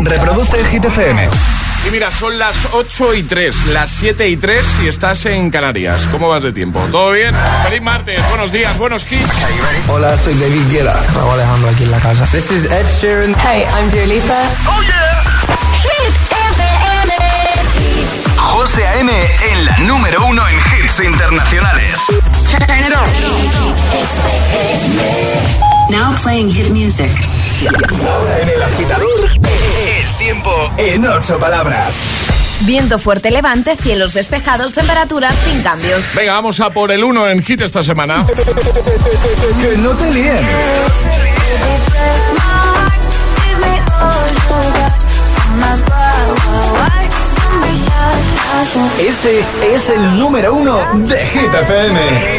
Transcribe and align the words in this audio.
Reproduce 0.00 0.58
el 0.58 0.66
Hit 0.66 0.84
FM. 0.84 1.28
Y 1.86 1.90
mira, 1.90 2.10
son 2.10 2.38
las 2.38 2.56
8 2.72 3.14
y 3.14 3.22
3, 3.22 3.66
las 3.66 3.90
7 3.90 4.28
y 4.28 4.36
3 4.36 4.64
y 4.84 4.88
estás 4.88 5.26
en 5.26 5.50
Canarias. 5.50 6.08
¿Cómo 6.10 6.28
vas 6.28 6.42
de 6.42 6.52
tiempo? 6.52 6.80
¿Todo 6.90 7.12
bien? 7.12 7.34
Feliz 7.64 7.82
martes, 7.82 8.20
buenos 8.28 8.52
días, 8.52 8.76
buenos 8.78 9.10
hits. 9.10 9.28
Hola, 9.88 10.16
soy 10.16 10.34
David 10.34 10.70
Guetta. 10.70 11.00
Raúl 11.14 11.32
Alejandro 11.32 11.70
aquí 11.70 11.84
en 11.84 11.90
la 11.90 11.98
casa. 11.98 12.24
This 12.26 12.50
is 12.50 12.64
Ed 12.66 12.86
Sheeran. 13.00 13.34
Hey, 13.40 13.66
I'm 13.76 13.88
Dua 13.90 14.06
Lipa. 14.06 14.42
¡Oh, 14.66 14.82
yeah! 14.82 15.22
Hit 15.82 16.14
FM. 16.30 16.68
José 18.36 18.86
A.M. 18.86 19.12
en 19.52 19.64
la 19.64 19.78
número 19.78 20.24
uno 20.26 20.42
en 20.48 20.56
hits 20.56 21.00
internacionales. 21.00 21.98
Turn 22.50 22.78
it 22.78 22.92
on. 22.94 23.08
Now 25.90 26.14
playing 26.22 26.50
hit 26.50 26.70
music. 26.70 27.10
Ahora 27.66 28.40
en 28.40 28.48
el 28.50 28.62
agitador, 28.62 29.30
el 29.34 30.16
tiempo 30.16 30.70
en 30.76 31.04
ocho 31.04 31.38
palabras. 31.40 31.92
Viento 32.60 33.00
fuerte 33.00 33.32
levante, 33.32 33.76
cielos 33.76 34.14
despejados, 34.14 34.72
temperaturas 34.72 35.34
sin 35.44 35.60
cambios. 35.62 36.04
Venga, 36.14 36.34
vamos 36.34 36.60
a 36.60 36.70
por 36.70 36.92
el 36.92 37.02
1 37.02 37.28
en 37.28 37.42
hit 37.42 37.60
esta 37.62 37.82
semana. 37.82 38.24
Que 39.60 39.76
no 39.76 39.90
te 39.90 40.12
líen. 40.12 40.46
Este 49.00 49.44
es 49.72 49.88
el 49.88 50.18
número 50.18 50.54
uno 50.54 50.78
de 50.94 51.26
Hit 51.26 51.54
FM. 51.54 52.38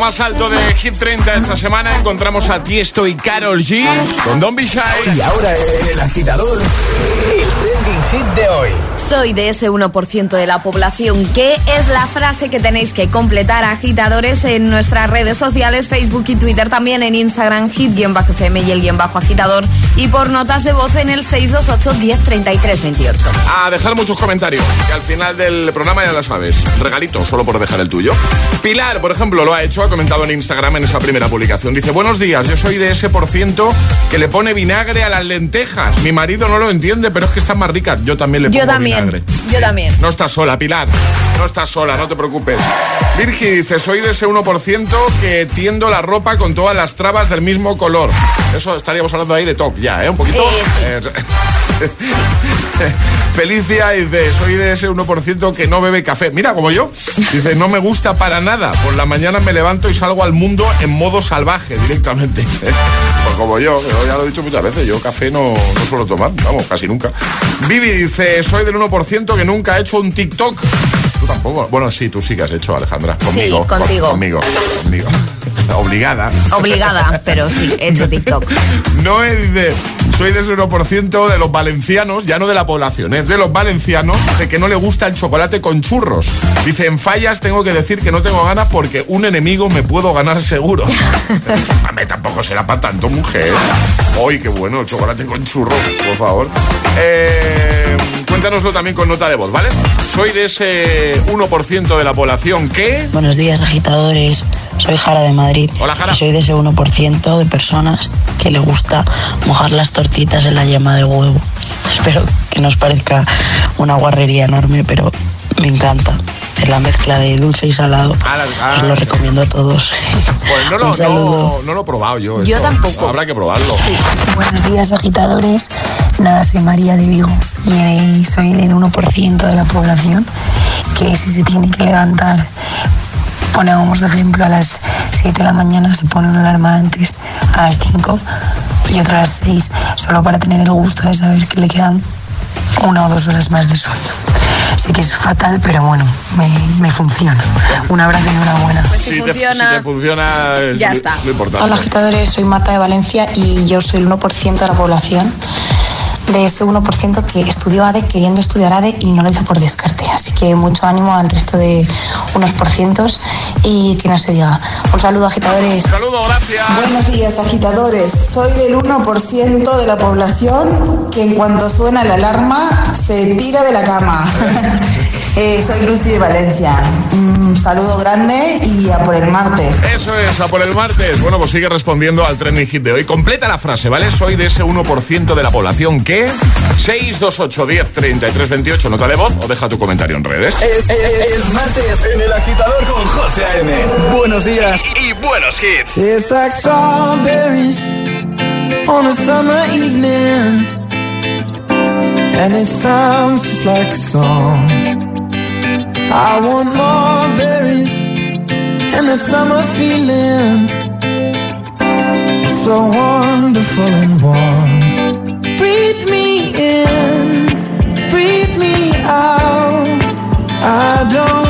más 0.00 0.18
alto 0.20 0.48
de 0.48 0.56
Hit 0.76 0.96
30 0.98 1.34
esta 1.34 1.56
semana 1.56 1.94
encontramos 1.94 2.48
a 2.48 2.62
Tiesto 2.62 3.06
y 3.06 3.14
Carol 3.14 3.60
G 3.60 3.84
con 4.24 4.40
Don't 4.40 4.56
Be 4.56 4.64
Shy. 4.64 4.80
Y 5.14 5.20
ahora 5.20 5.54
el 5.54 6.00
agitador, 6.00 6.58
el 6.58 7.48
trending 7.48 8.02
hit 8.10 8.34
de 8.34 8.48
hoy. 8.48 8.70
Soy 9.10 9.32
de 9.32 9.48
ese 9.48 9.68
1% 9.68 10.28
de 10.28 10.46
la 10.46 10.62
población. 10.62 11.26
¿Qué 11.34 11.56
es 11.76 11.88
la 11.88 12.06
frase 12.06 12.48
que 12.48 12.60
tenéis 12.60 12.92
que 12.92 13.08
completar, 13.08 13.64
agitadores, 13.64 14.44
en 14.44 14.70
nuestras 14.70 15.10
redes 15.10 15.36
sociales, 15.36 15.88
Facebook 15.88 16.22
y 16.28 16.36
Twitter, 16.36 16.68
también 16.68 17.02
en 17.02 17.16
Instagram, 17.16 17.72
hit-fm 17.72 18.60
y 18.60 18.70
el 18.70 18.80
guion 18.80 18.96
bajo 18.98 19.18
agitador, 19.18 19.64
y 19.96 20.06
por 20.06 20.30
notas 20.30 20.62
de 20.62 20.72
voz 20.72 20.94
en 20.94 21.08
el 21.08 21.24
628 21.24 21.98
10 21.98 22.20
33 22.20 22.82
28. 22.82 23.18
A 23.64 23.70
dejar 23.72 23.96
muchos 23.96 24.16
comentarios, 24.16 24.62
que 24.86 24.92
al 24.92 25.02
final 25.02 25.36
del 25.36 25.72
programa 25.72 26.04
ya 26.04 26.12
lo 26.12 26.22
sabes. 26.22 26.62
Regalito, 26.78 27.24
solo 27.24 27.44
por 27.44 27.58
dejar 27.58 27.80
el 27.80 27.88
tuyo. 27.88 28.12
Pilar, 28.62 29.00
por 29.00 29.10
ejemplo, 29.10 29.44
lo 29.44 29.52
ha 29.52 29.64
hecho, 29.64 29.82
ha 29.82 29.90
comentado 29.90 30.22
en 30.22 30.30
Instagram 30.30 30.76
en 30.76 30.84
esa 30.84 31.00
primera 31.00 31.26
publicación. 31.26 31.74
Dice, 31.74 31.90
buenos 31.90 32.20
días, 32.20 32.48
yo 32.48 32.56
soy 32.56 32.78
de 32.78 32.92
ese 32.92 33.08
por 33.08 33.26
ciento 33.26 33.74
que 34.08 34.18
le 34.18 34.28
pone 34.28 34.54
vinagre 34.54 35.02
a 35.02 35.08
las 35.08 35.24
lentejas. 35.24 35.98
Mi 36.02 36.12
marido 36.12 36.48
no 36.48 36.58
lo 36.58 36.70
entiende, 36.70 37.10
pero 37.10 37.26
es 37.26 37.32
que 37.32 37.40
están 37.40 37.58
más 37.58 37.70
ricas. 37.70 37.98
Yo 38.04 38.16
también 38.16 38.44
le 38.44 38.50
pongo 38.50 38.60
Yo 38.60 38.66
también, 38.66 38.98
vinagre. 38.98 38.99
Yo 39.50 39.60
también. 39.60 39.94
No 40.00 40.08
estás 40.08 40.32
sola, 40.32 40.58
Pilar. 40.58 40.88
No 41.38 41.46
estás 41.46 41.70
sola, 41.70 41.96
no 41.96 42.06
te 42.08 42.16
preocupes. 42.16 42.58
Virgi 43.16 43.46
dice, 43.46 43.78
soy 43.78 44.00
de 44.00 44.10
ese 44.10 44.26
1% 44.26 44.86
que 45.20 45.46
tiendo 45.46 45.88
la 45.88 46.02
ropa 46.02 46.36
con 46.36 46.54
todas 46.54 46.76
las 46.76 46.94
trabas 46.94 47.28
del 47.30 47.40
mismo 47.40 47.76
color. 47.78 48.10
Eso 48.54 48.76
estaríamos 48.76 49.12
hablando 49.14 49.34
ahí 49.34 49.44
de 49.44 49.54
top 49.54 49.76
ya, 49.78 50.04
¿eh? 50.04 50.10
Un 50.10 50.16
poquito. 50.16 50.42
Eh, 50.82 51.00
Eh, 51.04 51.10
Felicia 53.34 53.90
dice, 53.90 54.32
soy 54.34 54.54
de 54.54 54.72
ese 54.72 54.90
1% 54.90 55.54
que 55.54 55.66
no 55.68 55.80
bebe 55.80 56.02
café. 56.02 56.30
Mira, 56.30 56.54
como 56.54 56.70
yo. 56.70 56.90
Dice, 57.32 57.54
no 57.54 57.68
me 57.68 57.78
gusta 57.78 58.16
para 58.16 58.40
nada. 58.40 58.72
Por 58.84 58.96
la 58.96 59.06
mañana 59.06 59.40
me 59.40 59.52
levanto 59.52 59.88
y 59.88 59.94
salgo 59.94 60.22
al 60.24 60.32
mundo 60.32 60.66
en 60.80 60.90
modo 60.90 61.22
salvaje 61.22 61.76
directamente. 61.78 62.44
Pues 63.22 63.34
como 63.36 63.58
yo, 63.58 63.82
yo 63.86 64.06
ya 64.06 64.16
lo 64.16 64.24
he 64.24 64.28
dicho 64.28 64.42
muchas 64.42 64.62
veces, 64.62 64.86
yo 64.86 64.98
café 64.98 65.30
no, 65.30 65.52
no 65.52 65.86
suelo 65.86 66.06
tomar, 66.06 66.30
vamos, 66.42 66.64
casi 66.66 66.88
nunca. 66.88 67.12
Vivi 67.68 67.90
dice, 67.90 68.42
soy 68.42 68.64
del 68.64 68.76
1% 68.76 69.36
que 69.36 69.44
nunca 69.44 69.76
he 69.76 69.82
hecho 69.82 69.98
un 70.00 70.10
TikTok. 70.10 70.58
Tú 71.20 71.26
tampoco. 71.26 71.68
Bueno, 71.70 71.90
sí, 71.90 72.08
tú 72.08 72.22
sí 72.22 72.34
que 72.34 72.44
has 72.44 72.52
hecho, 72.52 72.74
Alejandra. 72.74 73.18
Conmigo. 73.22 73.66
con- 73.66 73.80
contigo. 73.80 74.10
conmigo. 74.10 74.40
Conmigo. 74.82 75.06
Obligada. 75.76 76.30
Obligada, 76.52 77.20
pero 77.24 77.48
sí, 77.50 77.74
he 77.78 77.88
hecho 77.88 78.08
TikTok. 78.08 78.44
Noé 79.02 79.36
dice, 79.36 79.72
soy 80.16 80.32
de 80.32 80.40
ese 80.40 80.56
1% 80.56 81.28
de 81.28 81.38
los 81.38 81.50
valencianos, 81.50 82.26
ya 82.26 82.38
no 82.38 82.46
de 82.46 82.54
la 82.54 82.66
población, 82.66 83.14
¿eh? 83.14 83.22
de 83.22 83.38
los 83.38 83.52
valencianos, 83.52 84.16
de 84.38 84.48
que 84.48 84.58
no 84.58 84.68
le 84.68 84.74
gusta 84.74 85.06
el 85.06 85.14
chocolate 85.14 85.60
con 85.60 85.80
churros. 85.80 86.28
Dice, 86.64 86.86
en 86.86 86.98
fallas 86.98 87.40
tengo 87.40 87.64
que 87.64 87.72
decir 87.72 88.00
que 88.00 88.12
no 88.12 88.22
tengo 88.22 88.44
ganas 88.44 88.68
porque 88.68 89.04
un 89.08 89.24
enemigo 89.24 89.68
me 89.70 89.82
puedo 89.82 90.12
ganar 90.12 90.40
seguro. 90.40 90.84
Mame, 91.82 92.06
tampoco 92.06 92.42
será 92.42 92.66
para 92.66 92.80
tanto, 92.80 93.08
mujer. 93.08 93.52
¡Ay, 94.28 94.38
qué 94.40 94.48
bueno 94.48 94.80
el 94.80 94.86
chocolate 94.86 95.24
con 95.24 95.44
churros, 95.44 95.78
por 96.06 96.16
favor! 96.16 96.48
Eh, 96.98 97.96
cuéntanoslo 98.28 98.72
también 98.72 98.94
con 98.94 99.08
nota 99.08 99.28
de 99.28 99.36
voz, 99.36 99.50
¿vale? 99.50 99.68
Soy 100.14 100.32
de 100.32 100.44
ese 100.46 101.12
1% 101.26 101.98
de 101.98 102.04
la 102.04 102.14
población 102.14 102.68
que... 102.68 103.08
Buenos 103.12 103.36
días, 103.36 103.60
agitadores. 103.60 104.44
Soy 104.82 104.96
Jara 104.96 105.20
de 105.20 105.32
Madrid. 105.32 105.70
Hola, 105.80 105.94
Jara. 105.94 106.12
Y 106.12 106.16
soy 106.16 106.32
de 106.32 106.38
ese 106.38 106.54
1% 106.54 107.38
de 107.38 107.44
personas 107.46 108.08
que 108.38 108.50
le 108.50 108.58
gusta 108.58 109.04
mojar 109.46 109.72
las 109.72 109.92
tortitas 109.92 110.44
en 110.46 110.54
la 110.54 110.64
yema 110.64 110.96
de 110.96 111.04
huevo. 111.04 111.38
Espero 111.92 112.22
que 112.50 112.60
nos 112.60 112.76
parezca 112.76 113.24
una 113.78 113.94
guarrería 113.94 114.46
enorme, 114.46 114.82
pero 114.84 115.12
me 115.60 115.68
encanta. 115.68 116.12
Es 116.60 116.68
la 116.68 116.78
mezcla 116.80 117.18
de 117.18 117.36
dulce 117.36 117.66
y 117.68 117.72
salado. 117.72 118.16
Ah, 118.24 118.36
la- 118.36 118.44
ah. 118.60 118.74
Os 118.76 118.82
lo 118.82 118.94
recomiendo 118.94 119.42
a 119.42 119.46
todos. 119.46 119.90
Pues 120.40 120.70
no 120.70 120.78
lo, 120.78 120.88
Un 120.88 120.94
saludo. 120.96 121.58
no, 121.58 121.62
no 121.64 121.74
lo 121.74 121.80
he 121.82 121.84
probado 121.84 122.18
yo. 122.18 122.42
Yo 122.42 122.56
esto. 122.56 122.68
tampoco. 122.68 123.08
Habrá 123.08 123.24
que 123.26 123.34
probarlo. 123.34 123.76
Buenos 124.34 124.70
días 124.70 124.92
agitadores, 124.92 125.68
nada, 126.18 126.42
soy 126.44 126.60
María 126.62 126.96
de 126.96 127.06
Vigo 127.06 127.30
y 127.66 128.24
soy 128.24 128.52
del 128.54 128.72
1% 128.74 129.36
de 129.36 129.54
la 129.54 129.64
población 129.64 130.26
que 130.98 131.14
si 131.16 131.32
se 131.32 131.42
tiene 131.44 131.70
que 131.70 131.82
levantar, 131.84 132.46
ponemos 133.60 134.00
de 134.00 134.06
ejemplo 134.06 134.42
a 134.46 134.48
las 134.48 134.80
7 135.10 135.32
de 135.36 135.44
la 135.44 135.52
mañana, 135.52 135.94
se 135.94 136.06
pone 136.06 136.30
una 136.30 136.40
alarma 136.40 136.76
antes, 136.76 137.14
a 137.58 137.64
las 137.64 137.78
5 137.78 138.18
y 138.88 139.00
otra 139.00 139.18
a 139.18 139.20
las 139.20 139.42
6, 139.44 139.70
solo 139.96 140.22
para 140.22 140.38
tener 140.38 140.62
el 140.62 140.70
gusto 140.70 141.06
de 141.06 141.12
saber 141.14 141.46
que 141.46 141.60
le 141.60 141.68
quedan 141.68 142.02
una 142.84 143.04
o 143.04 143.10
dos 143.10 143.28
horas 143.28 143.50
más 143.50 143.68
de 143.68 143.76
sueño. 143.76 144.00
Sé 144.76 144.94
que 144.94 145.02
es 145.02 145.12
fatal, 145.12 145.60
pero 145.62 145.82
bueno, 145.82 146.06
me, 146.38 146.48
me 146.78 146.90
funciona. 146.90 147.38
Un 147.90 148.00
abrazo 148.00 148.24
y 148.30 148.34
enhorabuena. 148.34 148.82
Pues 148.88 149.02
si, 149.02 149.10
Si 149.10 149.16
te, 149.20 149.22
funciona. 149.32 149.70
si 149.72 149.76
te 149.76 149.82
funciona, 149.82 150.28
es 150.56 150.78
Ya 150.78 150.88
lo- 150.88 150.94
está. 150.94 151.16
lo 151.22 151.30
importante. 151.32 151.62
Hola 151.66 151.74
agitadores, 151.74 152.30
soy 152.30 152.44
Marta 152.44 152.72
de 152.72 152.78
Valencia 152.78 153.26
y 153.34 153.66
yo 153.66 153.82
soy 153.82 154.00
el 154.00 154.08
1% 154.08 154.58
de 154.58 154.68
la 154.68 154.74
población 154.74 155.34
de 156.32 156.46
ese 156.46 156.64
1% 156.64 157.24
que 157.26 157.40
estudió 157.40 157.84
ADE 157.84 158.06
queriendo 158.06 158.40
estudiar 158.40 158.72
ADE 158.72 158.96
y 159.00 159.12
no 159.12 159.22
lo 159.22 159.30
hizo 159.30 159.44
por 159.44 159.58
descarte. 159.58 160.04
Así 160.10 160.32
que 160.32 160.54
mucho 160.54 160.86
ánimo 160.86 161.14
al 161.14 161.28
resto 161.28 161.56
de 161.56 161.86
unos 162.34 162.52
por 162.52 162.68
cientos 162.68 163.20
y 163.62 163.96
que 163.96 164.08
no 164.08 164.18
se 164.18 164.32
diga. 164.32 164.60
Un 164.92 165.00
saludo 165.00 165.26
agitadores. 165.26 165.84
Saludo, 165.84 166.22
gracias. 166.24 166.66
Buenos 166.76 167.12
días, 167.12 167.38
agitadores. 167.38 168.12
Soy 168.12 168.52
del 168.52 168.76
1% 168.76 169.76
de 169.76 169.86
la 169.86 169.98
población 169.98 171.10
que 171.10 171.22
en 171.22 171.34
cuanto 171.34 171.68
suena 171.68 172.04
la 172.04 172.14
alarma 172.14 172.68
se 172.94 173.34
tira 173.34 173.62
de 173.62 173.72
la 173.72 173.82
cama. 173.82 174.24
Eh, 175.36 175.62
soy 175.64 175.86
Lucy 175.86 176.10
de 176.10 176.18
Valencia. 176.18 176.74
Un 177.12 177.56
saludo 177.56 177.96
grande 177.98 178.60
y 178.62 178.90
a 178.90 178.98
por 178.98 179.14
el 179.14 179.28
martes. 179.28 179.82
Eso 179.94 180.12
es, 180.18 180.40
a 180.40 180.48
por 180.48 180.60
el 180.60 180.74
martes. 180.74 181.20
Bueno, 181.22 181.38
pues 181.38 181.52
sigue 181.52 181.68
respondiendo 181.68 182.26
al 182.26 182.36
trending 182.36 182.66
hit 182.66 182.82
de 182.82 182.92
hoy. 182.92 183.04
Completa 183.04 183.46
la 183.46 183.56
frase, 183.56 183.88
¿vale? 183.88 184.10
Soy 184.10 184.34
de 184.34 184.46
ese 184.46 184.64
1% 184.64 185.34
de 185.34 185.42
la 185.42 185.50
población 185.50 186.02
que 186.04 186.19
628 186.78 187.66
10 187.66 187.92
33 187.92 188.48
28, 188.50 188.90
nota 188.90 189.06
de 189.08 189.16
voz 189.16 189.32
o 189.42 189.46
deja 189.48 189.68
tu 189.68 189.78
comentario 189.78 190.16
en 190.16 190.24
redes. 190.24 190.56
Es, 190.62 190.88
es- 190.88 191.32
es 191.32 191.52
martes 191.52 192.04
en 192.12 192.20
el 192.20 192.32
agitador 192.32 192.84
con 192.84 193.04
José 193.06 193.44
A.M. 193.44 193.72
Buenos 194.16 194.44
días 194.44 194.82
y, 194.96 195.10
y 195.10 195.12
buenos 195.14 195.60
hits. 195.62 195.94
Tastes 195.94 196.30
like 196.30 196.52
strawberries 196.52 197.78
on 198.88 199.06
a 199.06 199.12
summer 199.12 199.64
evening. 199.72 200.66
And 202.42 202.54
it 202.54 202.68
sounds 202.68 203.42
just 203.42 203.66
like 203.66 203.88
a 203.88 203.96
song. 203.96 204.70
I 206.12 206.40
want 206.40 206.74
more 206.74 207.28
berries 207.36 207.94
and 208.96 209.06
that 209.08 209.20
summer 209.20 209.62
feeling. 209.76 210.68
It's 212.42 212.64
so 212.64 212.86
wonderful 212.88 213.84
and 213.84 214.22
warm. 214.22 214.59
Me 219.10 219.16
out. 219.16 220.00
I 220.62 221.08
don't 221.12 221.49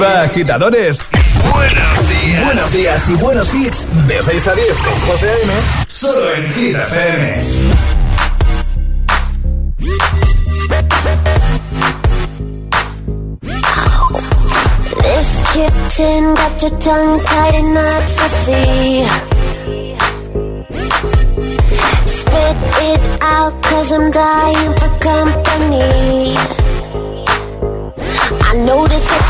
Arriba, 0.00 0.22
agitadores. 0.22 1.04
Buenos 2.44 2.72
días. 2.72 3.06
Y 3.08 3.14
buenos 3.16 3.52
hits. 3.52 3.86
De 4.06 4.22
6 4.22 4.46
a 4.48 4.54
10 4.54 4.66
con 4.78 4.98
José 5.00 5.28
A.M. 5.28 5.52
Solo 5.88 6.34
en 6.34 6.52
Hit 6.54 6.76
FM. 6.76 7.34
Tied 16.70 17.64
see. 18.46 19.04
Spit 22.06 22.56
it 22.88 23.02
out, 23.20 23.62
company. 25.00 26.36
I 28.50 28.54
notice 28.56 29.04
that 29.04 29.24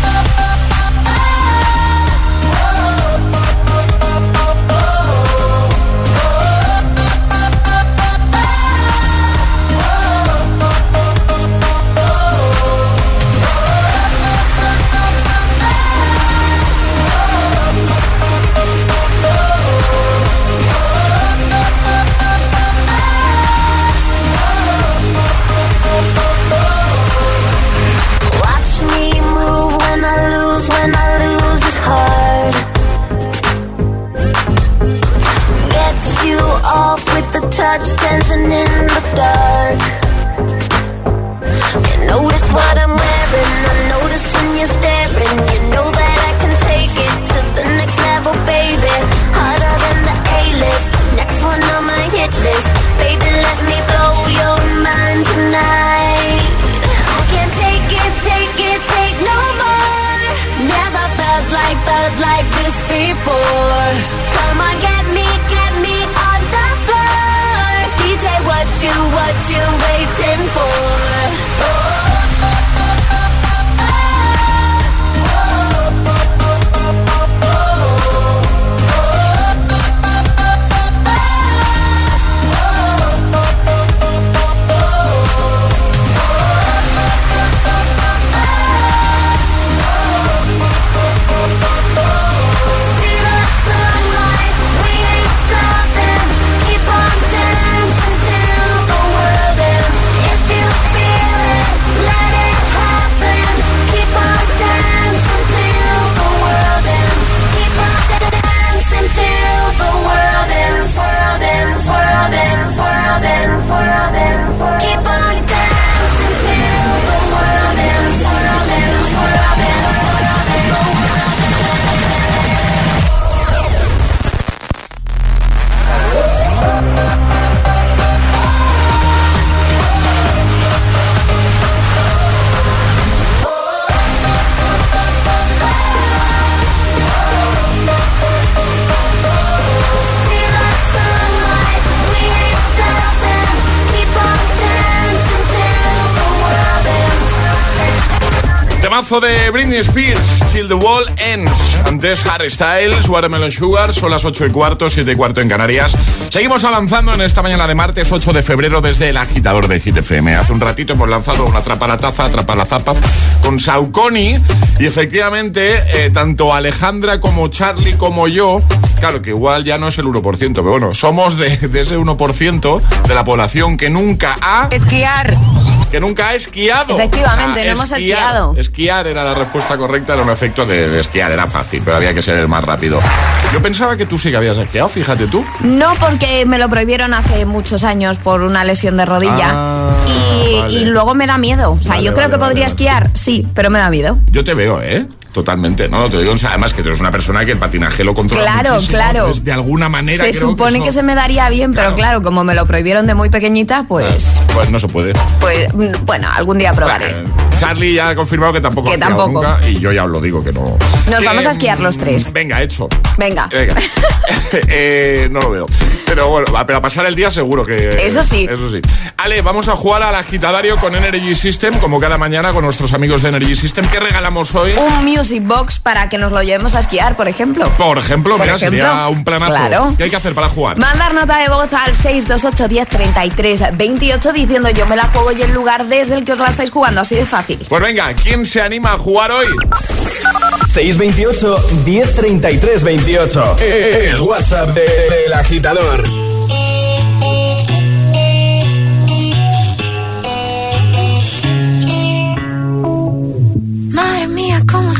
Touch, 37.51 37.95
dancing 37.97 38.45
in 38.45 38.87
the 38.87 39.01
dark. 39.15 39.79
You 41.87 42.05
notice 42.07 42.49
what 42.51 42.77
I'm 42.77 42.95
wearing, 42.95 43.20
you, 68.83 68.89
what 68.89 69.49
you 69.51 69.61
waiting 69.83 70.40
Temazo 149.11 149.27
de 149.27 149.49
Britney 149.49 149.79
Spears, 149.79 150.39
Till 150.53 150.69
the 150.69 150.73
Wall 150.73 151.03
Ends. 151.17 151.51
Antes 151.85 152.25
Harry 152.27 152.49
Styles, 152.49 153.09
Watermelon 153.09 153.51
Sugar, 153.51 153.93
son 153.93 154.09
las 154.09 154.23
8 154.23 154.45
y 154.45 154.51
cuarto, 154.51 154.89
7 154.89 155.11
y 155.11 155.15
cuarto 155.15 155.41
en 155.41 155.49
Canarias. 155.49 155.93
Seguimos 156.29 156.63
avanzando 156.63 157.13
en 157.13 157.19
esta 157.19 157.41
mañana 157.41 157.67
de 157.67 157.75
martes 157.75 158.09
8 158.09 158.31
de 158.31 158.41
febrero 158.41 158.79
desde 158.79 159.09
el 159.09 159.17
agitador 159.17 159.67
de 159.67 159.81
Hit 159.81 159.97
FM. 159.97 160.35
Hace 160.35 160.53
un 160.53 160.61
ratito 160.61 160.93
hemos 160.93 161.09
lanzado 161.09 161.45
una 161.45 161.59
Atrapa 161.59 161.87
la 161.87 161.97
Taza, 161.97 162.23
Atrapa 162.23 162.55
la 162.55 162.65
Zapa 162.65 162.93
con 163.43 163.59
Saucony 163.59 164.39
y 164.79 164.85
efectivamente 164.85 165.83
eh, 165.93 166.09
tanto 166.11 166.53
Alejandra 166.53 167.19
como 167.19 167.49
Charlie 167.49 167.97
como 167.97 168.29
yo, 168.29 168.63
claro 169.01 169.21
que 169.21 169.31
igual 169.31 169.65
ya 169.65 169.77
no 169.77 169.89
es 169.89 169.97
el 169.97 170.05
1%, 170.05 170.53
pero 170.53 170.63
bueno, 170.63 170.93
somos 170.93 171.37
de, 171.37 171.57
de 171.57 171.81
ese 171.81 171.97
1% 171.97 172.81
de 173.07 173.15
la 173.15 173.25
población 173.25 173.75
que 173.75 173.89
nunca 173.89 174.37
ha... 174.41 174.69
Esquiar. 174.71 175.35
Que 175.91 175.99
nunca 175.99 176.29
ha 176.29 176.35
esquiado. 176.35 176.97
Efectivamente, 176.97 177.65
no 177.65 177.71
hemos 177.71 177.91
esquiado. 177.91 178.55
Esquiar 178.57 179.07
era 179.07 179.23
la 179.25 179.33
respuesta 179.33 179.77
correcta, 179.77 180.13
era 180.13 180.23
un 180.23 180.29
efecto 180.29 180.65
de, 180.65 180.87
de 180.87 180.99
esquiar, 181.01 181.31
era 181.31 181.47
fácil, 181.47 181.81
pero 181.83 181.97
había 181.97 182.13
que 182.13 182.21
ser 182.21 182.37
el 182.37 182.47
más 182.47 182.63
rápido. 182.63 182.99
Yo 183.51 183.61
pensaba 183.61 183.97
que 183.97 184.05
tú 184.05 184.17
sí 184.17 184.31
que 184.31 184.37
habías 184.37 184.57
esquiado, 184.57 184.87
fíjate 184.87 185.27
tú. 185.27 185.43
No, 185.61 185.91
porque 185.99 186.45
me 186.45 186.57
lo 186.57 186.69
prohibieron 186.69 187.13
hace 187.13 187.45
muchos 187.45 187.83
años 187.83 188.17
por 188.17 188.41
una 188.41 188.63
lesión 188.63 188.95
de 188.95 189.05
rodilla. 189.05 189.51
Ah, 189.51 189.95
y, 190.07 190.55
vale. 190.59 190.73
y 190.79 190.85
luego 190.85 191.13
me 191.13 191.27
da 191.27 191.37
miedo. 191.37 191.71
O 191.73 191.77
sea, 191.77 191.95
Vale, 191.95 192.03
yo 192.05 192.13
creo 192.13 192.29
vale, 192.29 192.39
que 192.39 192.45
podría 192.45 192.65
esquiar, 192.67 193.09
sí, 193.13 193.45
pero 193.53 193.69
me 193.69 193.79
da 193.79 193.89
miedo. 193.89 194.17
Yo 194.27 194.43
te 194.45 194.53
veo, 194.53 194.81
¿eh? 194.81 195.05
Totalmente, 195.31 195.87
no, 195.87 195.99
no 195.99 196.09
te 196.09 196.17
digo, 196.17 196.33
además 196.47 196.73
que 196.73 196.81
tú 196.81 196.89
eres 196.89 196.99
una 196.99 197.09
persona 197.11 197.45
que 197.45 197.53
el 197.53 197.57
patinaje 197.57 198.03
lo 198.03 198.13
controla 198.13 198.43
Claro, 198.51 198.73
muchísimo, 198.73 198.97
claro. 198.97 199.19
entonces, 199.19 199.43
de 199.45 199.51
alguna 199.53 199.87
manera 199.87 200.25
Se 200.25 200.31
creo 200.31 200.49
supone 200.49 200.83
que, 200.83 200.91
se 200.91 201.03
me 201.03 201.15
daría 201.15 201.47
bien, 201.49 201.73
pero 201.73 201.95
claro, 201.95 202.21
como 202.21 202.43
me 202.43 202.53
lo 202.53 202.65
prohibieron 202.65 203.07
de 203.07 203.15
muy 203.15 203.29
pequeñita, 203.29 203.85
pues, 203.87 204.29
Pues 204.53 204.69
no 204.69 204.77
se 204.79 204.87
puede. 204.89 205.13
pues 205.39 205.73
mm, 205.73 206.05
bueno, 206.05 206.27
algún 206.33 206.57
día 206.57 206.71
probaré. 206.73 207.15
Charlie 207.59 207.93
ya 207.93 208.09
ha 208.09 208.15
confirmado 208.15 208.51
que 208.53 208.59
tampoco 208.59 208.89
Que 208.89 208.97
tampoco. 208.97 209.43
nunca 209.43 209.59
y 209.69 209.79
yo 209.79 209.91
ya 209.91 210.03
os 210.05 210.09
lo 210.11 210.19
digo 210.19 210.43
que 210.43 210.51
no. 210.51 210.77
Nos 211.09 211.19
Que, 211.19 211.25
vamos 211.25 211.45
a 211.45 211.51
esquiar 211.51 211.79
los 211.79 211.97
tres. 211.97 212.33
Venga, 212.33 212.61
hecho. 212.61 212.89
Venga. 213.17 213.47
Venga. 213.51 213.75
Eh, 214.67 215.29
no 215.31 215.39
lo 215.41 215.49
veo. 215.51 215.65
Pero 216.05 216.29
bueno, 216.29 216.51
va, 216.53 216.65
pero 216.65 216.79
a 216.79 216.81
pasar 216.81 217.05
el 217.05 217.15
día 217.15 217.31
seguro 217.31 217.65
que. 217.65 218.05
Eso 218.05 218.23
sí. 218.23 218.47
Eso 218.49 218.69
sí. 218.69 218.81
Ale, 219.17 219.41
vamos 219.41 219.67
a 219.69 219.73
jugar 219.73 220.03
al 220.03 220.15
agitadario 220.15 220.77
con 220.77 220.95
Energy 220.95 221.35
System, 221.35 221.73
como 221.79 221.99
cada 221.99 222.17
mañana 222.17 222.51
con 222.51 222.63
nuestros 222.65 222.93
amigos 222.93 223.21
de 223.21 223.29
Energy 223.29 223.55
System. 223.55 223.85
¿Qué 223.85 223.99
regalamos 223.99 224.53
hoy? 224.55 224.73
Un 224.73 225.05
music 225.21 225.45
box 225.45 225.77
para 225.79 226.09
que 226.09 226.17
nos 226.17 226.31
lo 226.31 226.41
llevemos 226.41 226.73
a 226.73 226.79
esquiar, 226.79 227.15
por 227.15 227.27
ejemplo. 227.27 227.69
Por 227.77 227.97
ejemplo, 227.99 228.37
Por 228.37 228.41
mira, 228.45 228.55
ejemplo. 228.55 228.79
sería 228.79 229.07
un 229.07 229.23
planazo. 229.23 229.51
Claro. 229.53 229.93
¿Qué 229.97 230.05
hay 230.05 230.09
que 230.09 230.15
hacer 230.15 230.33
para 230.33 230.49
jugar? 230.49 230.77
Mandar 230.77 231.13
nota 231.13 231.37
de 231.37 231.47
voz 231.49 231.71
al 231.73 231.95
628 231.95 232.67
10 232.67 232.87
33 232.87 233.61
28 233.77 234.33
diciendo 234.33 234.69
yo 234.71 234.85
me 234.87 234.95
la 234.95 235.03
juego 235.03 235.31
y 235.31 235.41
el 235.43 235.53
lugar 235.53 235.85
desde 235.87 236.15
el 236.15 236.25
que 236.25 236.31
os 236.33 236.39
la 236.39 236.49
estáis 236.49 236.71
jugando, 236.71 237.01
así 237.01 237.13
de 237.15 237.25
fácil. 237.27 237.63
Pues 237.69 237.81
venga, 237.81 238.11
¿quién 238.15 238.45
se 238.45 238.61
anima 238.61 238.93
a 238.93 238.97
jugar 238.97 239.31
hoy? 239.31 239.45
628 240.73 241.65
1033 241.85 242.83
28. 242.83 243.55
El 243.59 244.21
WhatsApp 244.21 244.69
de- 244.69 244.81
del 244.81 245.33
agitador. 245.33 246.30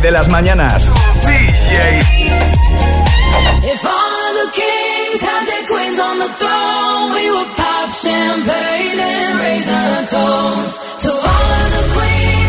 de 0.00 0.10
las 0.10 0.28
mañanas. 0.28 0.90
DJ. 1.22 2.00
If 3.62 3.84
all 3.84 4.12
of 4.26 4.32
the 4.40 4.50
kings 4.52 5.20
had 5.20 5.46
their 5.46 5.66
queens 5.66 5.98
on 5.98 6.18
the 6.18 6.32
throne, 6.40 7.12
we 7.12 7.30
would 7.30 7.56
pop 7.56 7.90
champagne 7.90 8.98
and 8.98 9.38
raise 9.38 9.68
a 9.68 10.06
toast 10.06 11.00
to 11.02 11.10
all 11.10 11.48
of 11.62 11.70
the 11.76 11.84
queens. 11.94 12.39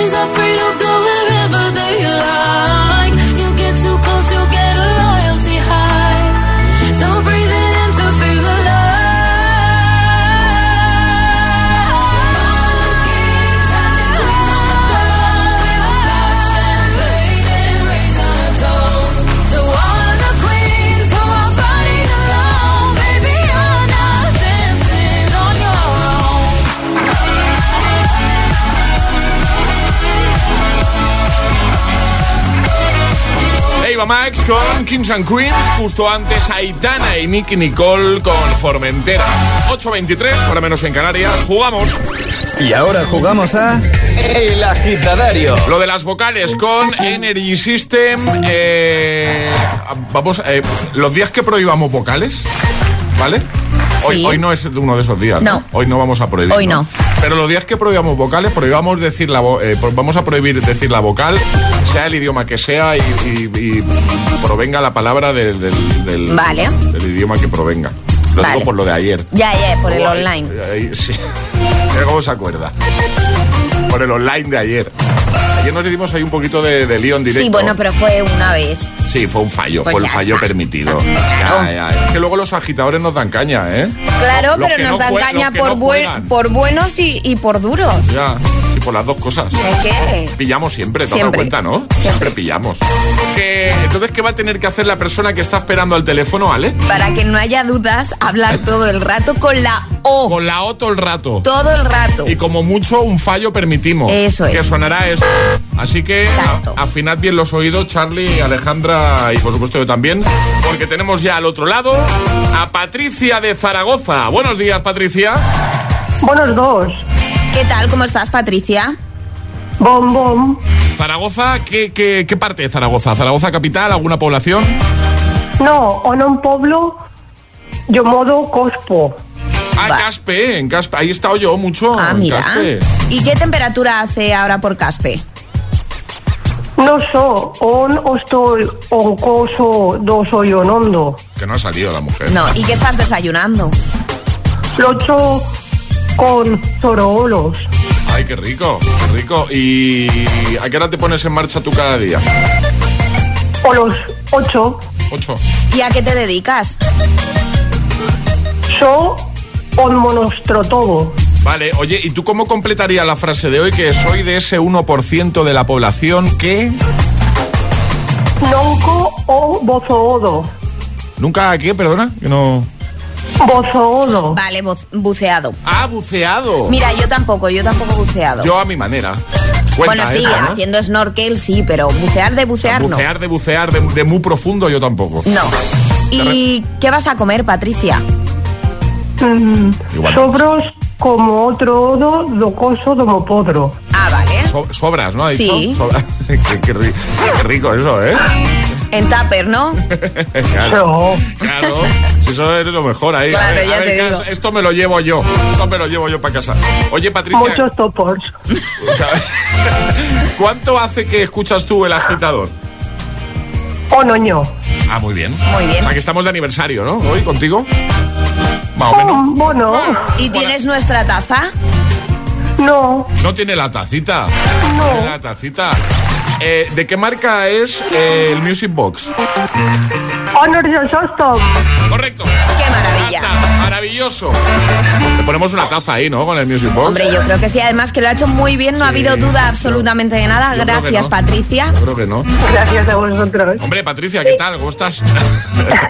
always 0.00 0.14
afraid 0.14 0.49
Max 34.10 34.40
con 34.40 34.84
Kings 34.86 35.08
and 35.12 35.24
Queens. 35.24 35.54
Justo 35.78 36.08
antes 36.10 36.50
Aitana 36.50 37.16
y 37.16 37.28
Nicky 37.28 37.54
Nicole 37.54 38.20
con 38.20 38.34
Formentera. 38.60 39.24
8.23, 39.68 40.32
ahora 40.48 40.60
menos 40.60 40.82
en 40.82 40.92
Canarias. 40.92 41.32
Jugamos. 41.46 41.90
Y 42.58 42.72
ahora 42.72 43.04
jugamos 43.06 43.54
a 43.54 43.80
El 44.34 44.64
Agitadario. 44.64 45.54
Lo 45.68 45.78
de 45.78 45.86
las 45.86 46.02
vocales 46.02 46.56
con 46.56 46.92
Energy 46.94 47.54
System. 47.56 48.26
eh, 48.48 49.48
vamos, 50.12 50.42
eh, 50.44 50.60
los 50.94 51.14
días 51.14 51.30
que 51.30 51.44
prohibamos 51.44 51.92
vocales, 51.92 52.42
¿vale? 53.16 53.40
Hoy, 54.02 54.16
Sí. 54.16 54.24
hoy 54.26 54.38
no 54.38 54.50
es 54.50 54.64
uno 54.64 54.96
de 54.96 55.02
esos 55.02 55.20
días. 55.20 55.40
No. 55.40 55.62
Hoy 55.70 55.86
no 55.86 55.98
vamos 55.98 56.20
a 56.20 56.28
prohibir. 56.28 56.52
Hoy 56.52 56.66
no. 56.66 56.84
Pero 57.20 57.36
los 57.36 57.48
días 57.48 57.64
que 57.64 57.76
prohibamos 57.76 58.16
vocales, 58.16 58.50
prohibamos 58.50 58.98
decir 58.98 59.30
la 59.30 59.40
vo- 59.40 59.60
eh, 59.62 59.76
vamos 59.92 60.16
a 60.16 60.24
prohibir 60.24 60.60
decir 60.66 60.90
la 60.90 60.98
vocal, 60.98 61.38
sea 61.92 62.06
el 62.06 62.14
idioma 62.14 62.44
que 62.46 62.56
sea 62.58 62.96
y, 62.96 63.00
y- 63.00 63.50
y 63.78 63.84
provenga 64.44 64.80
la 64.80 64.92
palabra 64.94 65.32
del, 65.32 65.60
del- 65.60 66.04
del- 66.04 66.34
Vale. 66.34 66.68
del 66.92 67.02
idioma 67.16 67.36
que 67.38 67.48
provenga. 67.48 67.90
Lo 68.34 68.42
Vale. 68.42 68.54
digo 68.54 68.64
por 68.64 68.74
lo 68.76 68.84
de 68.84 68.92
ayer. 68.92 69.24
Ya, 69.32 69.52
ya, 69.52 69.80
por 69.82 69.92
el 69.92 70.06
online. 70.06 70.48
ahí- 70.72 70.90
sí. 70.94 71.12
¿Cómo 72.06 72.22
se 72.22 72.30
acuerda? 72.30 72.70
Por 73.90 74.02
el 74.02 74.10
online 74.10 74.48
de 74.48 74.58
ayer. 74.58 74.92
Ayer 75.60 75.74
nos 75.74 75.84
hicimos 75.84 76.14
ahí 76.14 76.22
un 76.22 76.30
poquito 76.30 76.62
de, 76.62 76.86
de 76.86 76.98
lío 76.98 77.16
en 77.16 77.24
directo. 77.24 77.44
Sí, 77.44 77.50
bueno, 77.50 77.74
pero 77.76 77.92
fue 77.92 78.22
una 78.22 78.52
vez. 78.52 78.78
Sí, 79.06 79.26
fue 79.26 79.42
un 79.42 79.50
fallo, 79.50 79.82
Pues 79.82 79.92
fue 79.92 80.00
el 80.02 80.06
ya 80.08 80.14
fallo 80.14 80.34
está. 80.36 80.46
permitido. 80.46 80.96
Claro. 80.98 81.64
Ya, 81.64 81.72
ya. 81.72 82.06
Es 82.06 82.12
que 82.12 82.20
luego 82.20 82.36
los 82.36 82.52
agitadores 82.52 83.00
nos 83.00 83.12
dan 83.14 83.28
caña, 83.28 83.64
¿eh? 83.70 83.88
Claro, 84.20 84.56
Los 84.56 84.68
pero 84.68 84.82
nos 84.84 84.92
no 84.92 84.98
dan 84.98 85.14
caña 85.16 85.50
por, 85.50 85.68
no 85.70 85.76
buen- 85.76 86.22
por 86.28 86.48
buenos 86.50 86.96
y, 86.98 87.20
y 87.24 87.36
por 87.36 87.60
duros. 87.60 88.06
Ya, 88.06 88.36
por 88.80 88.94
las 88.94 89.06
dos 89.06 89.16
cosas. 89.18 89.52
Que... 89.82 90.28
Pillamos 90.36 90.72
siempre, 90.72 91.06
te 91.06 91.14
Siempre. 91.14 91.38
cuenta, 91.38 91.62
¿no? 91.62 91.86
Siempre 92.02 92.30
pillamos. 92.30 92.78
Entonces, 93.36 94.10
¿qué 94.12 94.22
va 94.22 94.30
a 94.30 94.34
tener 94.34 94.60
que 94.60 94.66
hacer 94.66 94.86
la 94.86 94.98
persona 94.98 95.32
que 95.32 95.40
está 95.40 95.58
esperando 95.58 95.94
al 95.94 96.04
teléfono, 96.04 96.52
Ale? 96.52 96.70
Para 96.88 97.12
que 97.14 97.24
no 97.24 97.38
haya 97.38 97.64
dudas, 97.64 98.10
hablar 98.20 98.58
todo 98.64 98.88
el 98.88 99.00
rato 99.00 99.34
con 99.34 99.62
la 99.62 99.86
O. 100.02 100.28
Con 100.28 100.46
la 100.46 100.62
O 100.62 100.76
todo 100.76 100.90
el 100.90 100.96
rato. 100.98 101.40
Todo 101.42 101.70
el 101.74 101.84
rato. 101.84 102.26
Y 102.28 102.36
como 102.36 102.62
mucho, 102.62 103.00
un 103.02 103.18
fallo 103.18 103.52
permitimos. 103.52 104.10
Eso 104.12 104.46
es. 104.46 104.52
Que 104.56 104.62
sonará 104.64 105.08
esto. 105.08 105.26
Así 105.78 106.02
que 106.02 106.28
a- 106.28 106.82
afinad 106.82 107.18
bien 107.18 107.36
los 107.36 107.52
oídos, 107.52 107.86
Charlie, 107.86 108.40
Alejandra 108.42 109.32
y 109.34 109.38
por 109.38 109.52
supuesto 109.52 109.78
yo 109.78 109.86
también. 109.86 110.22
Porque 110.66 110.86
tenemos 110.86 111.22
ya 111.22 111.36
al 111.36 111.46
otro 111.46 111.66
lado 111.66 111.92
a 112.54 112.70
Patricia 112.72 113.40
de 113.40 113.54
Zaragoza. 113.54 114.28
Buenos 114.28 114.58
días, 114.58 114.80
Patricia. 114.82 115.34
Buenos 116.22 116.54
dos. 116.54 116.92
¿Qué 117.52 117.64
tal? 117.64 117.88
¿Cómo 117.88 118.04
estás, 118.04 118.30
Patricia? 118.30 118.96
Bom, 119.78 120.12
bom. 120.12 120.56
Zaragoza, 120.96 121.58
¿qué, 121.64 121.92
qué, 121.92 122.24
qué 122.28 122.36
parte 122.36 122.62
de 122.62 122.68
Zaragoza? 122.68 123.16
¿Zaragoza 123.16 123.50
capital? 123.50 123.90
¿Alguna 123.92 124.18
población? 124.18 124.64
No, 125.58 126.00
o 126.04 126.14
non 126.14 126.40
Poblo, 126.40 126.96
yo 127.88 128.04
modo 128.04 128.44
Cospo. 128.50 129.16
Ah, 129.76 129.88
Caspe, 129.88 130.58
en 130.58 130.68
Caspe. 130.68 130.96
Ahí 130.96 131.08
he 131.08 131.10
estado 131.10 131.36
yo 131.36 131.56
mucho. 131.56 131.98
Ah, 131.98 132.10
en 132.12 132.18
mira. 132.20 132.40
Caspe. 132.40 132.80
¿Y 133.10 133.22
qué 133.24 133.34
temperatura 133.34 134.00
hace 134.00 134.32
ahora 134.34 134.60
por 134.60 134.76
Caspe? 134.76 135.20
No 136.76 136.98
so, 137.12 137.52
on 137.60 138.00
o 138.04 138.16
estoy 138.16 138.68
on 138.90 139.16
coso 139.16 139.98
dos 140.00 140.32
o 140.32 140.44
yo 140.44 140.62
nondo. 140.62 141.16
Que 141.38 141.46
no 141.46 141.54
ha 141.54 141.58
salido 141.58 141.90
la 141.90 142.00
mujer. 142.00 142.30
No, 142.30 142.44
¿y 142.54 142.62
qué 142.64 142.72
estás 142.72 142.96
desayunando? 142.96 143.70
Locho 144.78 145.42
con 146.20 146.60
zoroolos. 146.82 147.56
Ay, 148.12 148.26
qué 148.26 148.36
rico, 148.36 148.78
qué 148.78 149.06
rico. 149.18 149.46
¿Y 149.50 150.06
a 150.58 150.68
qué 150.68 150.76
hora 150.76 150.90
te 150.90 150.98
pones 150.98 151.24
en 151.24 151.32
marcha 151.32 151.62
tú 151.62 151.70
cada 151.70 151.96
día? 151.96 152.20
O 153.64 153.72
los 153.72 153.94
ocho. 154.30 154.78
Ocho. 155.10 155.38
¿Y 155.74 155.80
a 155.80 155.88
qué 155.88 156.02
te 156.02 156.14
dedicas? 156.14 156.76
So 158.78 159.16
on 159.78 159.94
monostrotobo. 159.94 161.14
Vale, 161.42 161.70
oye, 161.78 161.98
¿y 162.04 162.10
tú 162.10 162.22
cómo 162.22 162.46
completarías 162.46 163.06
la 163.06 163.16
frase 163.16 163.48
de 163.48 163.60
hoy 163.60 163.70
que 163.70 163.94
soy 163.94 164.22
de 164.22 164.36
ese 164.36 164.60
1% 164.60 165.42
de 165.42 165.54
la 165.54 165.64
población 165.64 166.36
que 166.36 166.70
Nonco 168.42 169.14
o 169.26 169.60
bozoodo. 169.62 170.44
nunca 171.16 171.56
qué, 171.56 171.74
perdona, 171.74 172.10
que 172.20 172.28
no 172.28 172.62
Bozoodo. 173.46 174.34
Vale, 174.34 174.62
bu- 174.62 174.76
buceado. 174.92 175.52
ha 175.64 175.86
buceado? 175.86 176.68
Mira, 176.68 176.92
yo 176.92 177.08
tampoco, 177.08 177.48
yo 177.48 177.62
tampoco 177.64 177.94
buceado. 177.96 178.42
Yo 178.44 178.58
a 178.58 178.64
mi 178.64 178.76
manera. 178.76 179.14
Cuenta 179.76 180.04
bueno, 180.04 180.20
sí, 180.20 180.24
haciendo 180.50 180.82
snorkel 180.82 181.38
sí, 181.38 181.62
pero 181.66 181.88
bucear 181.90 182.34
de 182.34 182.44
bucear 182.44 182.82
no. 182.82 182.88
Bucear 182.88 183.18
de 183.18 183.26
bucear 183.28 183.72
de, 183.72 183.80
de 183.80 184.04
muy 184.04 184.18
profundo 184.18 184.68
yo 184.68 184.80
tampoco. 184.80 185.22
No. 185.26 185.42
¿Y 186.10 186.64
qué 186.80 186.90
vas 186.90 187.06
a 187.06 187.16
comer, 187.16 187.44
Patricia? 187.44 188.02
Mm, 189.20 189.70
sobros 190.14 190.66
como 190.98 191.46
otro 191.46 191.92
odo 191.92 192.24
do 192.28 192.54
coso 192.54 192.94
domo 192.94 193.24
podro. 193.24 193.72
Ah, 193.72 193.72
vale. 193.72 193.89
So- 194.50 194.72
sobras, 194.72 195.14
¿no? 195.14 195.24
¿Ha 195.24 195.30
dicho? 195.30 195.52
Sí. 195.58 195.74
Sobra- 195.74 196.04
qué, 196.26 196.38
qué 196.60 196.74
ri- 196.74 196.92
qué 197.36 197.42
rico 197.44 197.72
eso, 197.74 198.04
¿eh? 198.04 198.16
En 198.92 199.08
tupper, 199.08 199.46
¿no? 199.46 199.72
claro. 200.52 201.12
Claro. 201.38 201.76
Si 202.20 202.30
eso 202.32 202.58
es 202.58 202.66
lo 202.66 202.82
mejor 202.82 203.14
ahí. 203.14 203.30
Claro, 203.30 203.46
A 203.46 203.52
ver, 203.52 203.68
ya 203.68 203.74
a 203.76 203.78
ver, 203.78 203.88
te 203.88 203.96
¿qué 203.96 204.04
digo. 204.04 204.22
Esto 204.28 204.50
me 204.50 204.62
lo 204.62 204.72
llevo 204.72 204.98
yo. 205.00 205.22
Esto 205.52 205.66
me 205.68 205.78
lo 205.78 205.86
llevo 205.86 206.08
yo 206.08 206.20
para 206.20 206.34
casa. 206.34 206.54
Oye, 206.90 207.10
Patricia. 207.12 207.38
Muchos 207.38 207.76
topos. 207.76 208.18
¿Cuánto 210.38 210.78
hace 210.78 211.06
que 211.06 211.22
escuchas 211.22 211.66
tú 211.66 211.84
el 211.86 211.92
agitador? 211.92 212.48
O 213.90 214.02
noño. 214.04 214.42
Ah, 214.90 214.98
muy 214.98 215.14
bien. 215.14 215.36
Muy 215.52 215.66
bien. 215.66 215.80
O 215.80 215.82
sea 215.84 215.92
que 215.92 215.98
estamos 215.98 216.24
de 216.24 216.30
aniversario, 216.30 216.84
¿no? 216.84 216.96
Hoy 216.98 217.20
contigo. 217.22 217.64
Más 218.76 218.92
o 218.92 218.96
menos. 218.96 219.16
Mm, 219.16 219.34
Bueno, 219.36 219.72
¿Y 220.18 220.30
tienes 220.30 220.64
nuestra 220.64 221.06
taza? 221.06 221.50
No, 222.60 223.06
No 223.22 223.34
tiene 223.34 223.56
la 223.56 223.70
tacita. 223.70 224.26
No 224.76 224.88
tiene 224.92 225.10
la 225.10 225.18
tacita. 225.18 225.70
Eh, 226.42 226.66
¿De 226.74 226.86
qué 226.86 226.96
marca 226.96 227.48
es 227.48 227.82
eh, 227.92 228.30
el 228.32 228.42
Music 228.42 228.70
Box? 228.72 229.10
Honor 230.40 230.64
Yosostom. 230.66 231.38
Correcto. 231.90 232.24
¡Qué 232.24 232.70
maravilla! 232.70 233.20
Maravilloso. 233.60 234.32
Le 235.18 235.22
ponemos 235.24 235.52
una 235.52 235.68
taza 235.68 235.94
ahí, 235.94 236.08
¿no? 236.08 236.24
Con 236.24 236.38
el 236.38 236.46
Music 236.46 236.72
Box. 236.72 236.88
Hombre, 236.88 237.12
yo 237.12 237.20
creo 237.22 237.38
que 237.38 237.48
sí, 237.50 237.60
además 237.60 237.92
que 237.92 238.00
lo 238.00 238.08
ha 238.08 238.12
hecho 238.12 238.26
muy 238.26 238.56
bien, 238.56 238.76
no 238.76 238.86
ha 238.86 238.88
habido 238.88 239.16
duda 239.18 239.48
absolutamente 239.48 240.16
de 240.16 240.26
nada. 240.26 240.54
Gracias, 240.56 241.04
no. 241.04 241.10
Patricia. 241.10 241.72
Yo 241.74 241.82
creo 241.82 241.96
que 241.96 242.06
no. 242.06 242.24
Gracias 242.52 242.88
a 242.88 242.96
vosotros. 242.96 243.56
Hombre, 243.60 243.84
Patricia, 243.84 244.24
¿qué 244.24 244.34
tal? 244.38 244.56
¿Cómo 244.56 244.70
estás? 244.70 245.02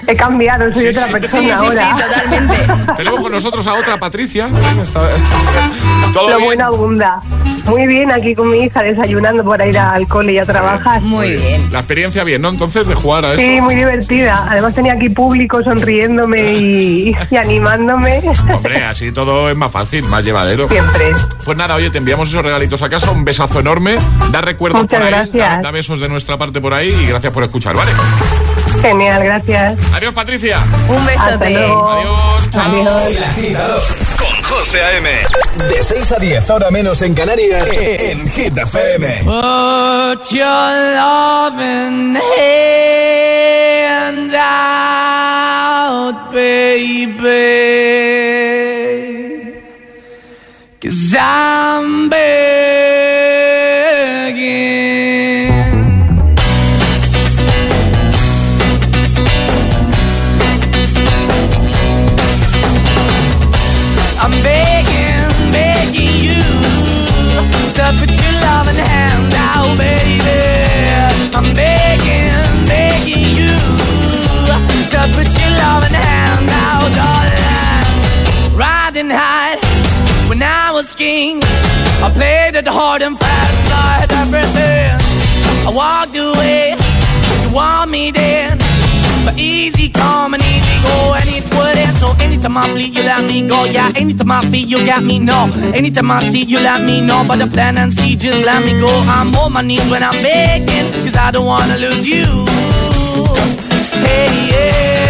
He 0.09 0.17
cambiado, 0.17 0.73
soy 0.75 0.83
Sí, 0.83 0.89
otra 0.89 1.07
sí. 1.07 1.13
persona 1.13 1.41
Sí, 1.41 1.47
sí, 1.47 1.51
ahora. 1.53 1.89
sí, 1.97 2.03
totalmente. 2.03 2.57
Tenemos 2.97 3.21
con 3.21 3.33
nosotros 3.33 3.67
a 3.69 3.75
otra 3.75 3.99
Patricia. 4.01 4.49
¿Todo 6.13 6.29
Lo 6.31 6.37
bien? 6.37 6.47
buena 6.49 6.67
abunda. 6.67 7.21
Muy 7.67 7.87
bien, 7.87 8.11
aquí 8.11 8.35
con 8.35 8.51
mi 8.51 8.65
hija 8.65 8.83
desayunando 8.83 9.45
para 9.45 9.67
ir 9.67 9.79
al 9.79 10.07
cole 10.09 10.33
y 10.33 10.39
a 10.39 10.45
trabajar. 10.45 11.01
Muy 11.03 11.37
bien. 11.37 11.73
La 11.73 11.81
experiencia 11.81 12.25
bien, 12.25 12.43
¿no? 12.43 12.49
Entonces, 12.49 12.87
de 12.87 12.95
jugar 12.95 13.25
a 13.25 13.31
esto. 13.35 13.43
Sí, 13.43 13.61
muy 13.61 13.75
divertida. 13.75 14.47
Además 14.49 14.75
tenía 14.75 14.95
aquí 14.95 15.09
público 15.09 15.63
sonriéndome 15.63 16.53
y, 16.53 17.17
y 17.31 17.37
animándome. 17.37 18.23
Hombre, 18.55 18.85
así 18.85 19.13
todo 19.13 19.51
es 19.51 19.57
más 19.57 19.73
fácil, 19.73 20.05
más 20.05 20.25
llevadero. 20.25 20.69
Siempre. 20.69 21.13
Pues 21.45 21.57
nada, 21.57 21.75
oye, 21.75 21.91
te 21.91 21.99
enviamos 21.99 22.29
esos 22.29 22.45
regalitos 22.45 22.83
a 22.83 22.89
casa, 22.89 23.11
un 23.11 23.25
besazo 23.25 23.61
enorme, 23.61 23.97
da 24.31 24.41
recuerdos 24.41 24.83
Muchas 24.83 24.99
por 24.99 25.07
ahí, 25.07 25.13
gracias. 25.13 25.57
Da, 25.57 25.63
da 25.63 25.71
besos 25.71 26.01
de 26.01 26.09
nuestra 26.09 26.37
parte 26.37 26.61
por 26.61 26.75
ahí 26.75 26.89
y 26.89 27.07
gracias 27.07 27.33
por 27.33 27.43
escuchar, 27.45 27.77
¿vale? 27.77 27.93
Genial, 28.81 29.23
gracias. 29.25 29.79
Adiós, 29.95 30.15
Patricia. 30.15 30.59
Un 30.89 31.05
besote. 31.07 31.57
Adiós, 31.57 32.51
chao. 32.51 32.71
Adiós. 32.71 33.17
El 33.17 33.25
agitador 33.25 33.83
con 34.19 34.43
José 34.43 34.83
A.M. 34.83 35.11
De 35.69 35.83
6 35.83 36.13
a 36.13 36.17
10, 36.17 36.51
ahora 36.51 36.71
menos 36.71 37.03
en 37.03 37.15
Canarias, 37.15 37.69
en 37.79 38.31
Hit 38.31 38.57
FM. 38.57 39.25
Put 39.25 40.31
your 40.31 40.73
loving 40.97 42.17
hand 42.17 42.65
out, 44.35 46.33
baby. 46.33 47.71
Cause 50.81 51.15
I'm 51.15 52.09
begging. 52.09 52.50
Easy 89.37 89.89
come 89.89 90.35
and 90.35 90.43
easy 90.43 90.83
go, 90.83 91.15
and 91.15 91.29
it 91.29 91.45
would. 91.55 91.97
So 91.99 92.13
anytime 92.23 92.57
I 92.57 92.71
bleed, 92.73 92.95
you 92.95 93.03
let 93.03 93.25
me 93.25 93.43
go. 93.47 93.65
Yeah, 93.65 93.91
anytime 93.95 94.31
I 94.31 94.43
feel, 94.51 94.67
you 94.69 94.85
got 94.85 95.03
me, 95.03 95.19
no. 95.19 95.51
Anytime 95.75 96.11
I 96.11 96.29
see, 96.29 96.43
you 96.45 96.59
let 96.61 96.83
me 96.83 97.01
know. 97.01 97.25
But 97.27 97.39
the 97.39 97.47
plan 97.47 97.79
and 97.79 97.93
see, 97.93 98.17
just 98.17 98.45
let 98.45 98.65
me 98.65 98.79
go. 98.81 98.89
I'm 99.07 99.35
on 99.35 99.53
my 99.53 99.63
knees 99.63 99.89
when 99.91 100.03
I'm 100.03 100.23
begging, 100.23 100.93
cause 101.05 101.17
I 101.17 101.31
don't 101.31 101.47
wanna 101.47 101.77
lose 101.79 102.07
you. 102.07 102.27
Hey, 104.05 104.29
yeah, 104.51 105.10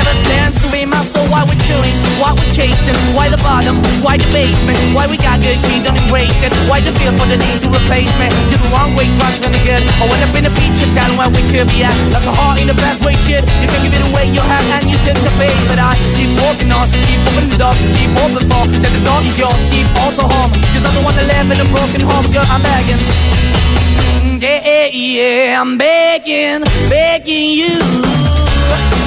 Why 1.41 1.57
we're 1.57 2.21
why 2.21 2.37
we're 2.37 2.53
chasing, 2.53 2.93
why 3.17 3.25
the 3.25 3.41
bottom, 3.41 3.81
why 4.05 4.13
the 4.13 4.29
basement, 4.29 4.77
why 4.93 5.09
we 5.09 5.17
got 5.17 5.41
good, 5.41 5.57
she 5.57 5.81
don't 5.81 5.97
embrace 5.97 6.45
it. 6.45 6.53
Why 6.69 6.85
the 6.85 6.93
feel 7.01 7.17
for 7.17 7.25
the 7.25 7.33
need 7.33 7.65
to 7.65 7.67
replace 7.73 8.13
me? 8.21 8.29
You're 8.53 8.61
the 8.61 8.69
wrong 8.69 8.93
way, 8.93 9.09
trying 9.17 9.41
to 9.41 9.49
good. 9.65 9.81
I 9.97 10.05
went 10.05 10.21
up 10.21 10.37
in 10.37 10.45
a 10.45 10.53
feature 10.53 10.85
town 10.93 11.17
where 11.17 11.33
we 11.33 11.41
could 11.49 11.65
be 11.65 11.81
at. 11.81 11.97
Like 12.13 12.29
a 12.29 12.33
heart 12.37 12.61
in 12.61 12.69
the 12.69 12.77
best 12.77 13.01
way, 13.01 13.17
shit. 13.25 13.41
You 13.57 13.65
can 13.65 13.81
give 13.81 13.89
it 13.89 14.05
away, 14.05 14.29
you 14.29 14.37
have, 14.37 14.65
and 14.69 14.85
you 14.85 15.01
take 15.01 15.17
the 15.17 15.33
bait. 15.41 15.57
But 15.65 15.81
I 15.81 15.97
keep 16.13 16.29
walking 16.45 16.69
on, 16.69 16.85
keep 17.09 17.17
opening 17.25 17.49
the 17.49 17.57
door, 17.57 17.73
keep 17.97 18.13
open 18.21 18.45
for 18.45 18.61
that 18.77 18.93
the 18.93 19.01
door 19.01 19.25
is 19.25 19.33
yours, 19.33 19.57
keep 19.73 19.89
also 19.97 20.29
home. 20.29 20.53
Cause 20.77 20.85
I'm 20.85 20.93
the 20.93 21.01
one 21.01 21.17
that 21.17 21.25
live 21.25 21.49
in 21.49 21.57
a 21.57 21.65
broken 21.73 22.05
home, 22.05 22.29
girl, 22.29 22.45
I'm 22.45 22.61
begging. 22.61 23.01
Yeah, 24.37 24.93
yeah, 24.93 25.57
I'm 25.57 25.81
begging, 25.81 26.61
begging 26.85 27.49
you 27.57 28.40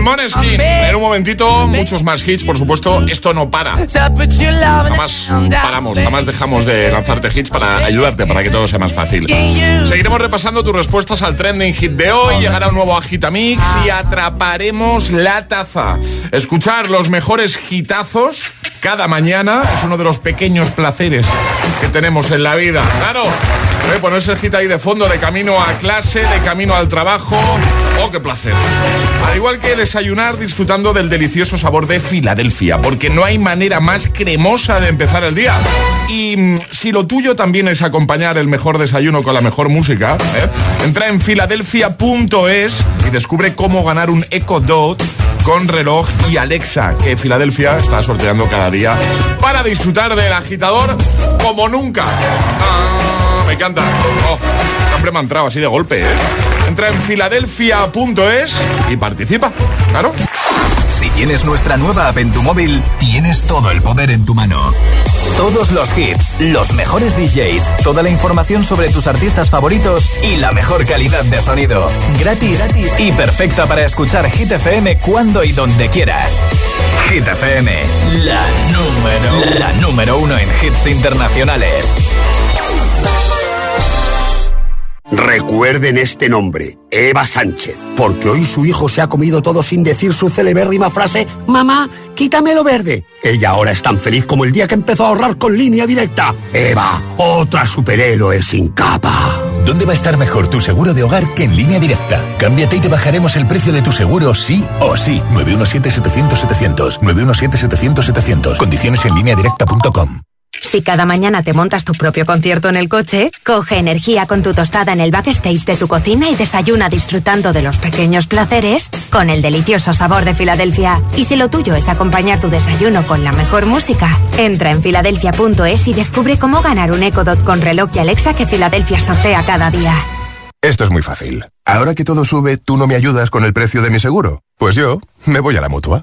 Con 0.00 0.04
Moneskin. 0.04 0.60
En 0.60 0.96
un 0.96 1.02
momentito, 1.02 1.66
muchos 1.68 2.02
más 2.02 2.26
hits, 2.26 2.44
por 2.44 2.56
supuesto. 2.56 3.04
Esto 3.08 3.34
no 3.34 3.50
para. 3.50 3.76
Jamás 4.88 5.28
paramos, 5.62 5.98
jamás 5.98 6.26
dejamos 6.26 6.64
de 6.64 6.90
lanzarte 6.90 7.28
hits 7.34 7.50
para 7.50 7.78
ayudarte, 7.78 8.26
para 8.26 8.42
que 8.42 8.50
todo 8.50 8.66
sea 8.66 8.78
más 8.78 8.92
fácil. 8.92 9.26
Seguiremos 9.86 10.20
repasando 10.20 10.62
tus 10.62 10.74
respuestas 10.74 11.22
al 11.22 11.36
trending 11.36 11.74
hit 11.74 11.92
de 11.92 12.12
hoy. 12.12 12.40
Llegará 12.40 12.68
un 12.68 12.74
nuevo 12.74 12.96
Agitamix 12.96 13.62
y 13.84 13.90
atraparemos 13.90 15.10
la 15.10 15.46
taza. 15.48 15.98
Escuchar 16.32 16.88
los 16.90 17.08
mejores 17.08 17.58
hitazos 17.70 18.54
cada 18.80 19.08
mañana 19.08 19.62
es 19.74 19.84
uno 19.84 19.98
de 19.98 20.04
los 20.04 20.18
pequeños 20.18 20.70
placeres 20.70 21.26
que 21.80 21.88
tenemos 21.88 22.30
en 22.30 22.42
la 22.42 22.54
vida. 22.54 22.82
Claro. 23.00 23.24
¿Eh? 23.94 23.98
Ponerse 24.00 24.32
el 24.32 24.38
hit 24.38 24.54
ahí 24.54 24.66
de 24.66 24.78
fondo, 24.78 25.08
de 25.08 25.18
camino 25.18 25.60
a 25.60 25.78
clase, 25.78 26.20
de 26.20 26.38
camino 26.44 26.74
al 26.74 26.88
trabajo. 26.88 27.36
¡Oh, 28.02 28.10
qué 28.10 28.20
placer! 28.20 28.54
Al 29.26 29.36
igual 29.36 29.58
que 29.58 29.76
desayunar 29.76 30.38
disfrutando 30.38 30.92
del 30.92 31.08
delicioso 31.08 31.56
sabor 31.58 31.86
de 31.86 32.00
Filadelfia, 32.00 32.80
porque 32.80 33.10
no 33.10 33.24
hay 33.24 33.38
manera 33.38 33.80
más 33.80 34.08
cremosa 34.08 34.80
de 34.80 34.88
empezar 34.88 35.24
el 35.24 35.34
día. 35.34 35.54
Y 36.08 36.36
mm, 36.36 36.58
si 36.70 36.92
lo 36.92 37.06
tuyo 37.06 37.36
también 37.36 37.68
es 37.68 37.82
acompañar 37.82 38.38
el 38.38 38.48
mejor 38.48 38.78
desayuno 38.78 39.22
con 39.22 39.34
la 39.34 39.40
mejor 39.40 39.68
música, 39.68 40.16
¿eh? 40.36 40.48
entra 40.84 41.08
en 41.08 41.20
filadelfia.es 41.20 42.84
y 43.06 43.10
descubre 43.10 43.54
cómo 43.54 43.84
ganar 43.84 44.10
un 44.10 44.24
Echo 44.30 44.60
Dot 44.60 45.02
con 45.42 45.68
reloj 45.68 46.08
y 46.30 46.36
Alexa, 46.36 46.96
que 47.02 47.16
Filadelfia 47.16 47.78
está 47.78 48.02
sorteando 48.02 48.48
cada 48.48 48.70
día 48.70 48.96
para 49.40 49.62
disfrutar 49.62 50.14
del 50.14 50.32
agitador 50.32 50.96
como 51.42 51.68
nunca. 51.68 52.04
Ah, 52.04 53.29
me 53.50 53.54
encanta. 53.54 53.82
Oh, 54.30 54.38
siempre 54.90 55.10
me 55.10 55.18
ha 55.18 55.22
entrado 55.22 55.48
así 55.48 55.58
de 55.58 55.66
golpe, 55.66 56.00
¿eh? 56.00 56.14
Entra 56.68 56.88
en 56.88 57.02
filadelfia.es 57.02 58.56
y 58.88 58.96
participa, 58.96 59.50
claro. 59.90 60.14
Si 60.88 61.10
tienes 61.10 61.44
nuestra 61.44 61.76
nueva 61.76 62.08
app 62.08 62.18
en 62.18 62.30
tu 62.30 62.42
móvil, 62.42 62.80
tienes 62.98 63.42
todo 63.42 63.72
el 63.72 63.82
poder 63.82 64.12
en 64.12 64.24
tu 64.24 64.36
mano. 64.36 64.72
Todos 65.36 65.72
los 65.72 65.98
hits, 65.98 66.34
los 66.38 66.74
mejores 66.74 67.16
DJs, 67.16 67.78
toda 67.82 68.04
la 68.04 68.10
información 68.10 68.64
sobre 68.64 68.88
tus 68.88 69.08
artistas 69.08 69.50
favoritos 69.50 70.08
y 70.22 70.36
la 70.36 70.52
mejor 70.52 70.86
calidad 70.86 71.24
de 71.24 71.40
sonido. 71.40 71.90
Gratis, 72.20 72.58
gratis 72.58 73.00
y 73.00 73.10
perfecta 73.10 73.66
para 73.66 73.84
escuchar 73.84 74.30
Hit 74.30 74.52
FM 74.52 74.98
cuando 74.98 75.42
y 75.42 75.50
donde 75.50 75.88
quieras. 75.88 76.40
Hit 77.08 77.26
FM, 77.26 77.72
la 78.22 78.46
número, 78.70 79.58
la 79.58 79.72
número 79.72 80.18
uno 80.18 80.38
en 80.38 80.48
hits 80.62 80.86
internacionales. 80.86 81.96
Recuerden 85.12 85.98
este 85.98 86.28
nombre, 86.28 86.78
Eva 86.90 87.26
Sánchez, 87.26 87.76
porque 87.96 88.28
hoy 88.28 88.44
su 88.44 88.64
hijo 88.64 88.88
se 88.88 89.00
ha 89.00 89.08
comido 89.08 89.42
todo 89.42 89.62
sin 89.62 89.82
decir 89.82 90.12
su 90.12 90.28
celebérrima 90.28 90.88
frase, 90.88 91.26
Mamá, 91.46 91.88
quítame 92.14 92.54
lo 92.54 92.62
verde. 92.62 93.04
Ella 93.22 93.50
ahora 93.50 93.72
es 93.72 93.82
tan 93.82 93.98
feliz 93.98 94.24
como 94.24 94.44
el 94.44 94.52
día 94.52 94.68
que 94.68 94.74
empezó 94.74 95.04
a 95.04 95.08
ahorrar 95.08 95.36
con 95.36 95.56
línea 95.56 95.86
directa. 95.86 96.34
Eva, 96.52 97.02
otra 97.16 97.66
superhéroe 97.66 98.40
sin 98.40 98.68
capa. 98.68 99.40
¿Dónde 99.66 99.84
va 99.84 99.92
a 99.92 99.94
estar 99.94 100.16
mejor 100.16 100.46
tu 100.48 100.60
seguro 100.60 100.94
de 100.94 101.02
hogar 101.02 101.34
que 101.34 101.44
en 101.44 101.56
línea 101.56 101.80
directa? 101.80 102.20
Cámbiate 102.38 102.76
y 102.76 102.80
te 102.80 102.88
bajaremos 102.88 103.36
el 103.36 103.46
precio 103.46 103.72
de 103.72 103.82
tu 103.82 103.92
seguro 103.92 104.34
sí 104.34 104.64
o 104.80 104.96
sí. 104.96 105.20
917-700-700. 105.32 107.00
917-700-700. 107.00 108.56
Condiciones 108.58 109.04
en 109.04 109.14
línea 109.14 109.36
directa.com. 109.36 110.20
Si 110.60 110.82
cada 110.82 111.04
mañana 111.04 111.42
te 111.42 111.52
montas 111.52 111.84
tu 111.84 111.92
propio 111.92 112.26
concierto 112.26 112.68
en 112.68 112.76
el 112.76 112.88
coche, 112.88 113.30
coge 113.44 113.78
energía 113.78 114.26
con 114.26 114.42
tu 114.42 114.54
tostada 114.54 114.92
en 114.92 115.00
el 115.00 115.10
backstage 115.10 115.64
de 115.64 115.76
tu 115.76 115.88
cocina 115.88 116.30
y 116.30 116.36
desayuna 116.36 116.88
disfrutando 116.88 117.52
de 117.52 117.62
los 117.62 117.76
pequeños 117.78 118.26
placeres 118.26 118.88
con 119.10 119.30
el 119.30 119.42
delicioso 119.42 119.94
sabor 119.94 120.24
de 120.24 120.34
Filadelfia. 120.34 121.00
Y 121.16 121.24
si 121.24 121.36
lo 121.36 121.50
tuyo 121.50 121.74
es 121.74 121.88
acompañar 121.88 122.40
tu 122.40 122.50
desayuno 122.50 123.06
con 123.06 123.24
la 123.24 123.32
mejor 123.32 123.66
música, 123.66 124.16
entra 124.38 124.70
en 124.70 124.82
filadelfia.es 124.82 125.88
y 125.88 125.94
descubre 125.94 126.38
cómo 126.38 126.62
ganar 126.62 126.92
un 126.92 127.02
Echo 127.02 127.24
Dot 127.24 127.42
con 127.42 127.60
reloj 127.60 127.90
y 127.94 127.98
Alexa 127.98 128.34
que 128.34 128.46
Filadelfia 128.46 129.00
sortea 129.00 129.42
cada 129.44 129.70
día. 129.70 129.94
Esto 130.62 130.84
es 130.84 130.90
muy 130.90 131.00
fácil. 131.00 131.46
Ahora 131.64 131.94
que 131.94 132.04
todo 132.04 132.24
sube, 132.24 132.58
¿tú 132.58 132.76
no 132.76 132.86
me 132.86 132.94
ayudas 132.94 133.30
con 133.30 133.44
el 133.44 133.54
precio 133.54 133.80
de 133.80 133.90
mi 133.90 133.98
seguro? 133.98 134.42
Pues 134.58 134.74
yo 134.74 135.00
me 135.24 135.40
voy 135.40 135.56
a 135.56 135.62
la 135.62 135.70
mutua. 135.70 136.02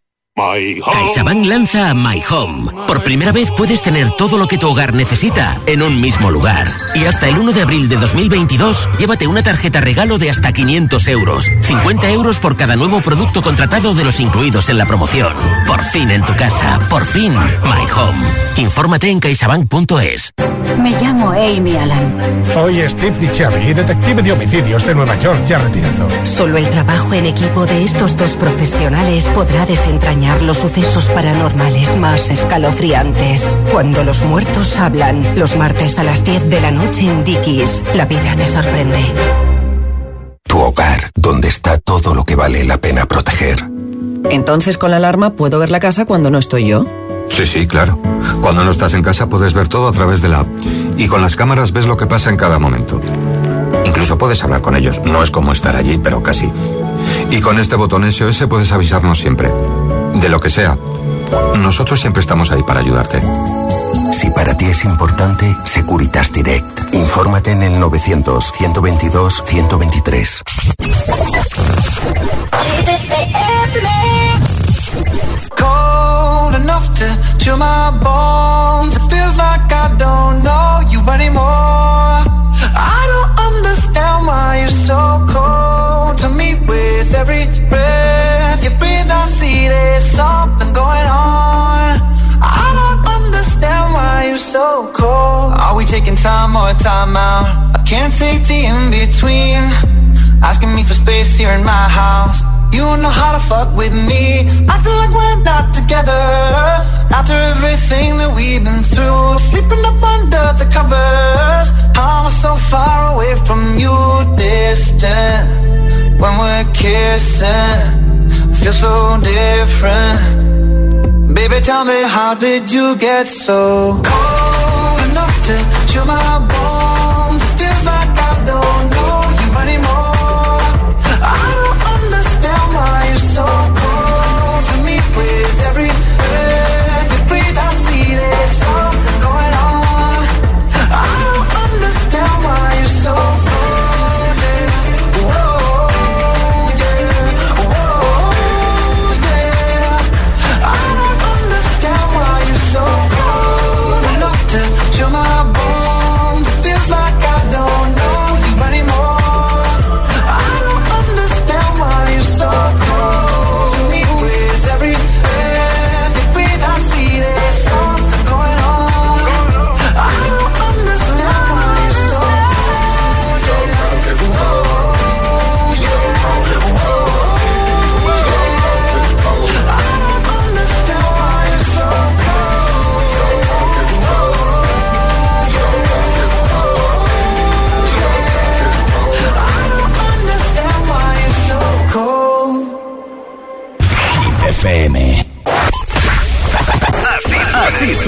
CaixaBank 0.33 1.45
lanza 1.45 1.93
My 1.93 2.23
Home. 2.29 2.71
Por 2.87 3.03
primera 3.03 3.33
vez 3.33 3.51
puedes 3.51 3.81
tener 3.81 4.11
todo 4.11 4.37
lo 4.37 4.47
que 4.47 4.57
tu 4.57 4.69
hogar 4.69 4.93
necesita 4.93 5.59
en 5.65 5.83
un 5.83 5.99
mismo 5.99 6.31
lugar. 6.31 6.71
Y 6.95 7.03
hasta 7.03 7.27
el 7.27 7.37
1 7.37 7.51
de 7.51 7.61
abril 7.61 7.89
de 7.89 7.97
2022, 7.97 8.89
llévate 8.97 9.27
una 9.27 9.43
tarjeta 9.43 9.81
regalo 9.81 10.17
de 10.17 10.29
hasta 10.29 10.53
500 10.53 11.07
euros. 11.09 11.45
50 11.63 12.09
euros 12.11 12.39
por 12.39 12.55
cada 12.55 12.77
nuevo 12.77 13.01
producto 13.01 13.41
contratado 13.41 13.93
de 13.93 14.05
los 14.05 14.21
incluidos 14.21 14.69
en 14.69 14.77
la 14.77 14.85
promoción. 14.85 15.33
Por 15.67 15.83
fin 15.83 16.09
en 16.11 16.23
tu 16.23 16.33
casa. 16.33 16.79
Por 16.89 17.03
fin 17.05 17.33
My 17.33 17.91
Home. 17.93 18.25
Infórmate 18.55 19.09
en 19.09 19.19
caixabank.es. 19.19 20.31
Me 20.81 20.91
llamo 20.91 21.31
Amy 21.31 21.75
Alan. 21.75 22.45
Soy 22.47 22.87
Steve 22.87 23.17
DiChiavi, 23.19 23.73
detective 23.73 24.23
de 24.23 24.31
homicidios 24.31 24.85
de 24.85 24.95
Nueva 24.95 25.19
York, 25.19 25.43
ya 25.45 25.59
retirado. 25.59 26.07
Solo 26.23 26.57
el 26.57 26.69
trabajo 26.69 27.13
en 27.13 27.25
equipo 27.25 27.65
de 27.65 27.83
estos 27.83 28.15
dos 28.15 28.35
profesionales 28.35 29.29
podrá 29.29 29.65
desentrañar 29.65 30.20
los 30.41 30.57
sucesos 30.57 31.09
paranormales 31.09 31.97
más 31.97 32.29
escalofriantes. 32.29 33.59
Cuando 33.71 34.03
los 34.03 34.23
muertos 34.23 34.79
hablan, 34.79 35.37
los 35.37 35.57
martes 35.57 35.97
a 35.99 36.03
las 36.03 36.23
10 36.23 36.49
de 36.49 36.61
la 36.61 36.71
noche 36.71 37.07
en 37.07 37.23
Dickies, 37.23 37.83
la 37.95 38.05
vida 38.05 38.35
te 38.35 38.45
sorprende. 38.45 38.99
Tu 40.43 40.57
hogar, 40.57 41.11
donde 41.15 41.47
está 41.47 41.77
todo 41.79 42.13
lo 42.13 42.23
que 42.23 42.35
vale 42.35 42.63
la 42.63 42.77
pena 42.77 43.05
proteger. 43.05 43.67
Entonces 44.29 44.77
con 44.77 44.91
la 44.91 44.97
alarma 44.97 45.33
puedo 45.33 45.59
ver 45.59 45.71
la 45.71 45.79
casa 45.79 46.05
cuando 46.05 46.29
no 46.29 46.37
estoy 46.37 46.67
yo. 46.67 46.85
Sí, 47.29 47.45
sí, 47.45 47.67
claro. 47.67 47.97
Cuando 48.41 48.63
no 48.63 48.71
estás 48.71 48.93
en 48.93 49.03
casa 49.03 49.27
puedes 49.27 49.53
ver 49.53 49.67
todo 49.67 49.87
a 49.87 49.91
través 49.91 50.21
de 50.21 50.29
la 50.29 50.39
app. 50.41 50.47
Y 50.97 51.07
con 51.07 51.21
las 51.21 51.35
cámaras 51.35 51.71
ves 51.71 51.85
lo 51.85 51.97
que 51.97 52.05
pasa 52.05 52.29
en 52.29 52.37
cada 52.37 52.59
momento. 52.59 53.01
Incluso 53.85 54.17
puedes 54.17 54.43
hablar 54.43 54.61
con 54.61 54.75
ellos. 54.75 55.01
No 55.03 55.23
es 55.23 55.31
como 55.31 55.51
estar 55.51 55.75
allí, 55.75 55.97
pero 55.97 56.21
casi. 56.21 56.49
Y 57.29 57.41
con 57.41 57.59
este 57.59 57.75
botón 57.75 58.09
SOS 58.09 58.45
puedes 58.47 58.71
avisarnos 58.71 59.17
siempre. 59.17 59.49
De 60.15 60.29
lo 60.29 60.39
que 60.39 60.49
sea. 60.49 60.77
Nosotros 61.57 61.99
siempre 61.99 62.21
estamos 62.21 62.51
ahí 62.51 62.63
para 62.63 62.79
ayudarte. 62.79 63.21
Si 64.11 64.31
para 64.31 64.57
ti 64.57 64.65
es 64.65 64.83
importante, 64.85 65.55
Securitas 65.63 66.31
Direct. 66.31 66.93
Infórmate 66.93 67.51
en 67.51 67.61
el 67.63 67.81
900-122-123. 67.81 70.43
cold 75.55 76.55
enough 76.55 76.93
to 76.93 77.05
chill 77.37 77.57
my 77.57 77.91
time 96.81 97.15
out? 97.15 97.77
I 97.77 97.83
can't 97.85 98.13
take 98.13 98.41
the 98.49 98.65
in 98.65 98.89
between. 98.89 99.61
Asking 100.41 100.73
me 100.73 100.83
for 100.83 100.93
space 100.93 101.37
here 101.37 101.51
in 101.51 101.63
my 101.63 101.85
house. 102.01 102.41
You 102.73 102.81
don't 102.81 103.01
know 103.01 103.13
how 103.13 103.31
to 103.37 103.39
fuck 103.39 103.69
with 103.77 103.93
me. 103.93 104.49
Acting 104.67 104.97
like 105.01 105.13
we're 105.13 105.43
not 105.43 105.73
together. 105.73 106.23
After 107.13 107.37
everything 107.53 108.17
that 108.17 108.33
we've 108.35 108.63
been 108.63 108.83
through, 108.93 109.37
sleeping 109.49 109.83
up 109.85 110.01
under 110.01 110.47
the 110.57 110.67
covers. 110.73 111.69
I'm 111.95 112.29
so 112.29 112.55
far 112.71 113.13
away 113.13 113.33
from 113.45 113.61
you, 113.77 113.95
distant. 114.35 115.45
When 116.21 116.33
we're 116.41 116.65
kissing, 116.73 118.53
feel 118.57 118.73
so 118.73 119.19
different. 119.21 120.40
Baby, 121.51 121.65
tell 121.65 121.83
me, 121.83 122.01
how 122.03 122.33
did 122.33 122.71
you 122.71 122.95
get 122.95 123.27
so 123.27 124.01
cold 124.05 125.09
enough 125.11 125.35
to 125.47 125.91
chill 125.91 126.05
my 126.05 126.39
bones? 126.47 127.00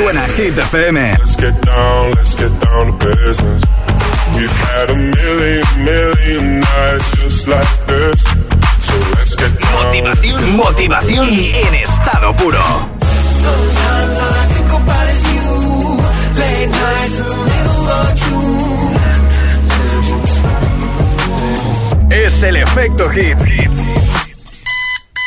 Suena 0.04 0.28
Hit 0.36 0.58
FM. 0.58 0.96
Let's 1.20 1.36
get 1.38 1.62
down, 1.62 2.12
let's 2.12 2.36
get 2.36 2.52
down 2.60 2.88
to 2.88 2.94
business. 3.06 3.64
We've 4.36 4.58
had 4.68 4.90
a 4.90 4.96
million, 4.96 5.64
million 5.84 6.60
nights 6.60 7.12
just 7.22 7.48
like 7.48 7.72
this. 7.88 8.22
So 8.86 8.94
let's 9.16 9.36
get 9.36 9.52
down. 9.60 9.86
Motivación, 9.86 10.58
motivación 10.58 11.28
en 11.30 11.74
estado 11.76 12.36
puro. 12.36 12.60
Sometimes 13.44 14.18
all 14.24 14.34
I 14.34 14.46
think 14.54 14.72
about 14.74 15.08
is 15.14 15.24
you. 15.36 15.48
Late 16.40 16.70
nights 16.70 17.20
in 17.20 17.28
the 17.28 17.38
middle 17.52 17.88
of 18.00 18.08
June. 18.22 18.64
Es 22.10 22.44
el 22.44 22.56
efecto 22.58 23.10
hit. 23.10 23.38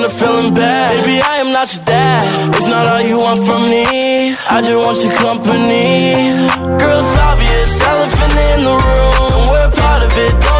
Somehow 0.00 0.32
I'm 0.32 0.40
feeling 0.40 0.54
bad. 0.54 1.04
Baby, 1.04 1.20
I 1.20 1.36
am 1.36 1.52
not 1.52 1.68
your 1.74 1.84
dad. 1.84 2.54
It's 2.54 2.66
not 2.68 2.86
all 2.86 3.02
you 3.02 3.20
want 3.20 3.40
from 3.44 3.68
me. 3.68 4.34
I 4.48 4.62
just 4.62 4.76
want 4.80 4.96
your 5.04 5.12
company. 5.20 6.32
Girl, 6.80 7.00
it's 7.04 7.16
obvious, 7.28 7.80
elephant 7.84 8.34
in 8.48 8.60
the 8.64 8.76
room. 8.80 9.48
We're 9.52 9.70
part 9.76 10.02
of 10.02 10.12
it. 10.16 10.32
Don't 10.40 10.59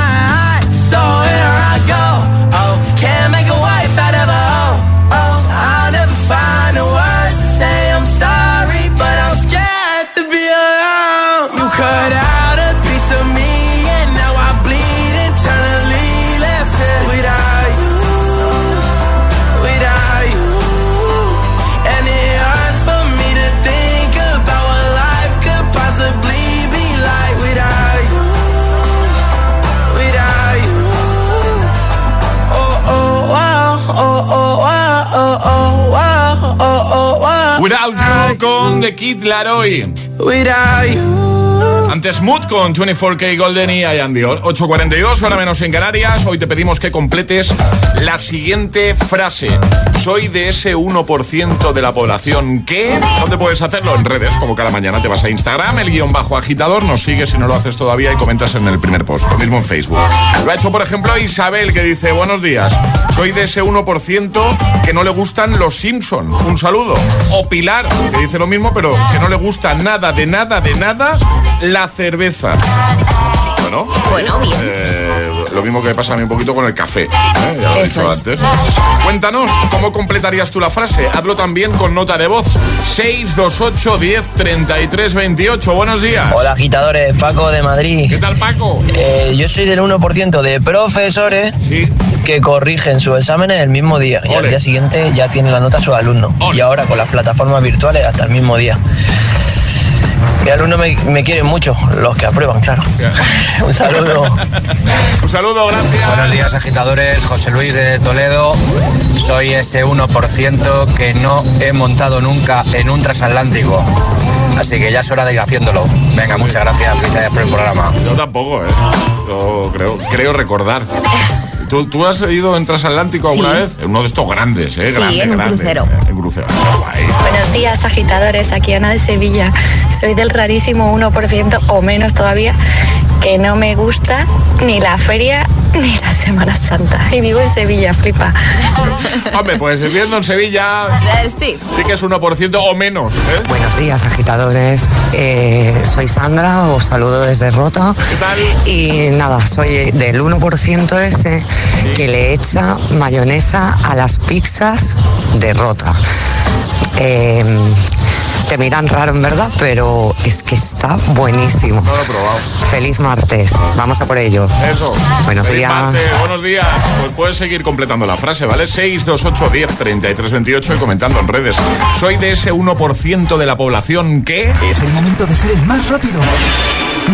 Con 38.41 38.81
The 38.81 38.95
Kid 38.95 39.23
Laroi. 39.23 39.93
Antes 41.91 42.21
Mood 42.21 42.45
con 42.45 42.73
24K 42.73 43.37
Golden 43.37 43.69
y 43.69 43.81
I 43.81 43.99
Am 43.99 44.13
Dior. 44.13 44.41
8.42, 44.43 45.23
hora 45.23 45.35
menos 45.35 45.61
en 45.61 45.73
Canarias. 45.73 46.25
Hoy 46.25 46.37
te 46.37 46.47
pedimos 46.47 46.79
que 46.79 46.89
completes 46.89 47.53
la 47.99 48.17
siguiente 48.17 48.95
frase. 48.95 49.49
Soy 50.01 50.29
de 50.29 50.47
ese 50.47 50.73
1% 50.73 51.73
de 51.73 51.81
la 51.81 51.93
población 51.93 52.63
que... 52.63 52.97
¿Dónde 53.19 53.37
puedes 53.37 53.61
hacerlo? 53.61 53.93
En 53.93 54.05
redes, 54.05 54.33
como 54.37 54.55
cada 54.55 54.71
mañana 54.71 55.01
te 55.01 55.09
vas 55.09 55.25
a 55.25 55.29
Instagram, 55.29 55.79
el 55.79 55.91
guion 55.91 56.13
bajo 56.13 56.37
agitador, 56.37 56.83
nos 56.83 57.03
sigues 57.03 57.31
si 57.31 57.37
no 57.37 57.47
lo 57.47 57.55
haces 57.55 57.75
todavía 57.75 58.13
y 58.13 58.15
comentas 58.15 58.55
en 58.55 58.69
el 58.69 58.79
primer 58.79 59.03
post. 59.03 59.29
Lo 59.29 59.37
mismo 59.37 59.57
en 59.57 59.65
Facebook. 59.65 59.99
Lo 60.45 60.49
ha 60.49 60.55
hecho, 60.55 60.71
por 60.71 60.81
ejemplo, 60.81 61.15
Isabel, 61.17 61.73
que 61.73 61.83
dice, 61.83 62.13
buenos 62.13 62.41
días, 62.41 62.73
soy 63.13 63.33
de 63.33 63.43
ese 63.43 63.61
1% 63.61 64.81
que 64.85 64.93
no 64.93 65.03
le 65.03 65.09
gustan 65.09 65.59
los 65.59 65.75
Simpson. 65.75 66.33
Un 66.33 66.57
saludo. 66.57 66.95
O 67.33 67.49
Pilar, 67.49 67.87
que 68.11 68.17
dice 68.19 68.39
lo 68.39 68.47
mismo, 68.47 68.73
pero 68.73 68.95
que 69.11 69.19
no 69.19 69.27
le 69.27 69.35
gusta 69.35 69.75
nada, 69.75 70.13
de 70.13 70.25
nada, 70.25 70.61
de 70.61 70.73
nada, 70.75 71.19
la 71.61 71.80
cerveza. 71.87 72.53
Bueno, 73.61 73.87
Bueno, 74.09 74.39
bien. 74.39 74.53
eh, 74.63 75.29
lo 75.53 75.61
mismo 75.61 75.81
que 75.81 75.89
me 75.89 75.95
pasa 75.95 76.13
a 76.13 76.17
mí 76.17 76.23
un 76.23 76.29
poquito 76.29 76.53
con 76.53 76.65
el 76.65 76.73
café. 76.73 77.03
¿eh? 77.03 77.09
Ya 77.61 77.69
lo 77.69 77.75
he 77.77 77.83
Eso 77.83 78.01
dicho 78.01 78.11
es. 78.11 78.17
antes. 78.17 78.39
Cuéntanos, 79.03 79.49
¿cómo 79.69 79.91
completarías 79.93 80.49
tú 80.51 80.59
la 80.59 80.69
frase? 80.69 81.07
Hazlo 81.07 81.35
también 81.35 81.71
con 81.73 81.93
nota 81.93 82.17
de 82.17 82.27
voz. 82.27 82.45
628 82.95 83.97
10 83.97 84.21
33 84.35 85.13
28. 85.13 85.73
Buenos 85.73 86.01
días. 86.01 86.25
Hola 86.35 86.51
agitadores, 86.53 87.15
Paco 87.17 87.49
de 87.51 87.61
Madrid. 87.63 88.09
¿Qué 88.09 88.17
tal 88.17 88.35
Paco? 88.37 88.81
Eh, 88.95 89.33
yo 89.37 89.47
soy 89.47 89.65
del 89.65 89.79
1% 89.79 90.41
de 90.41 90.59
profesores 90.59 91.53
que 92.25 92.41
corrigen 92.41 92.99
sus 92.99 93.17
exámenes 93.17 93.61
el 93.61 93.69
mismo 93.69 93.99
día 93.99 94.21
y 94.29 94.33
al 94.33 94.49
día 94.49 94.59
siguiente 94.59 95.11
ya 95.15 95.29
tienen 95.29 95.51
la 95.53 95.59
nota 95.59 95.79
sus 95.79 95.93
alumnos. 95.93 96.33
Y 96.53 96.59
ahora 96.59 96.83
con 96.85 96.97
las 96.97 97.07
plataformas 97.07 97.61
virtuales 97.63 98.03
hasta 98.05 98.25
el 98.25 98.31
mismo 98.31 98.57
día. 98.57 98.77
Mi 100.43 100.49
alumnos 100.49 100.79
me, 100.79 100.95
me 101.05 101.23
quieren 101.23 101.45
mucho, 101.45 101.75
los 101.97 102.17
que 102.17 102.25
aprueban, 102.25 102.59
claro. 102.61 102.83
Un 103.65 103.73
saludo. 103.73 104.23
Un 105.21 105.29
saludo, 105.29 105.67
gracias. 105.67 106.07
Buenos 106.07 106.31
días, 106.31 106.53
agitadores. 106.53 107.23
José 107.25 107.51
Luis 107.51 107.73
de 107.75 107.99
Toledo. 107.99 108.55
Soy 109.15 109.53
ese 109.53 109.85
1% 109.85 110.95
que 110.95 111.13
no 111.15 111.43
he 111.61 111.73
montado 111.73 112.21
nunca 112.21 112.63
en 112.73 112.89
un 112.89 113.01
transatlántico. 113.01 113.77
Así 114.59 114.79
que 114.79 114.91
ya 114.91 115.01
es 115.01 115.11
hora 115.11 115.25
de 115.25 115.33
ir 115.33 115.39
haciéndolo. 115.39 115.85
Venga, 116.15 116.37
muchas 116.37 116.63
gracias. 116.63 116.97
Felicidades 116.97 117.29
por 117.29 117.41
el 117.43 117.47
programa. 117.49 117.91
Yo 118.03 118.15
tampoco, 118.15 118.63
¿eh? 118.63 118.69
Yo 119.27 119.71
creo, 119.73 119.97
creo 120.09 120.33
recordar. 120.33 120.83
¿Tú, 121.71 121.85
¿Tú, 121.85 122.05
has 122.05 122.19
ido 122.23 122.57
en 122.57 122.65
transatlántico 122.65 123.29
alguna 123.29 123.53
vez? 123.53 123.77
En 123.79 123.91
uno 123.91 124.01
de 124.01 124.07
estos 124.07 124.29
grandes, 124.29 124.77
¿eh? 124.77 124.93
Sí, 124.93 125.21
en 125.21 125.31
un 125.31 125.37
crucero. 125.39 125.87
En 126.05 126.19
crucero. 126.19 126.47
Buenos 127.21 127.53
días, 127.53 127.85
agitadores. 127.85 128.51
Aquí 128.51 128.73
Ana 128.73 128.89
de 128.89 128.99
Sevilla. 128.99 129.53
Soy 129.97 130.13
del 130.13 130.31
rarísimo 130.31 130.93
1% 130.93 131.59
o 131.69 131.81
menos 131.81 132.13
todavía 132.13 132.53
que 133.21 133.37
no 133.37 133.55
me 133.55 133.75
gusta 133.75 134.27
ni 134.65 134.81
la 134.81 134.97
feria 134.97 135.47
ni 135.73 135.95
la 135.97 136.11
Semana 136.11 136.55
Santa. 136.55 136.99
Y 137.11 137.21
vivo 137.21 137.39
en 137.39 137.49
Sevilla, 137.49 137.93
flipa. 137.93 138.33
Hombre, 139.37 139.57
pues 139.57 139.81
viviendo 139.81 140.17
en 140.17 140.23
Sevilla 140.23 140.87
sí, 141.39 141.57
sí 141.75 141.83
que 141.85 141.93
es 141.93 142.03
1% 142.03 142.59
o 142.59 142.75
menos. 142.75 143.13
¿eh? 143.15 143.43
Buenos 143.47 143.77
días, 143.77 144.03
agitadores. 144.03 144.87
Eh, 145.13 145.81
soy 145.83 146.07
Sandra, 146.07 146.63
os 146.63 146.85
saludo 146.85 147.25
desde 147.25 147.49
Rota. 147.51 147.93
¿Qué 147.95 148.15
tal? 148.15 148.67
Y 148.67 149.09
nada, 149.11 149.45
soy 149.45 149.91
del 149.91 150.21
1% 150.21 150.99
ese 151.01 151.43
que 151.95 152.07
le 152.07 152.33
echa 152.33 152.77
mayonesa 152.91 153.77
a 153.83 153.95
las 153.95 154.17
pizzas 154.19 154.95
de 155.35 155.53
Rota. 155.53 155.93
Eh, 156.97 157.43
te 158.51 158.57
miran 158.57 158.87
raro 158.87 159.11
en 159.13 159.21
verdad, 159.21 159.49
pero 159.57 160.13
es 160.25 160.43
que 160.43 160.55
está 160.55 160.97
buenísimo. 161.13 161.81
No 161.81 161.95
lo 161.95 162.01
he 162.01 162.05
probado. 162.05 162.39
Feliz 162.69 162.99
martes, 162.99 163.53
vamos 163.77 164.01
a 164.01 164.05
por 164.05 164.17
ello. 164.17 164.45
Eso. 164.69 164.93
Buenos 165.25 165.49
días. 165.49 165.60
Buenos 166.19 166.41
días. 166.41 166.65
Pues 167.01 167.13
puedes 167.13 167.37
seguir 167.37 167.63
completando 167.63 168.05
la 168.05 168.17
frase, 168.17 168.45
¿vale? 168.45 168.67
628 168.67 169.49
10 169.49 169.77
33 169.77 170.31
28 170.31 170.75
y 170.75 170.77
comentando 170.77 171.19
en 171.19 171.27
redes. 171.27 171.57
Soy 171.99 172.17
de 172.17 172.31
ese 172.31 172.53
1% 172.53 173.37
de 173.37 173.45
la 173.45 173.57
población 173.57 174.23
que... 174.23 174.53
Es 174.69 174.81
el 174.81 174.91
momento 174.93 175.25
de 175.25 175.35
ser 175.35 175.51
el 175.51 175.61
más 175.63 175.87
rápido. 175.89 176.21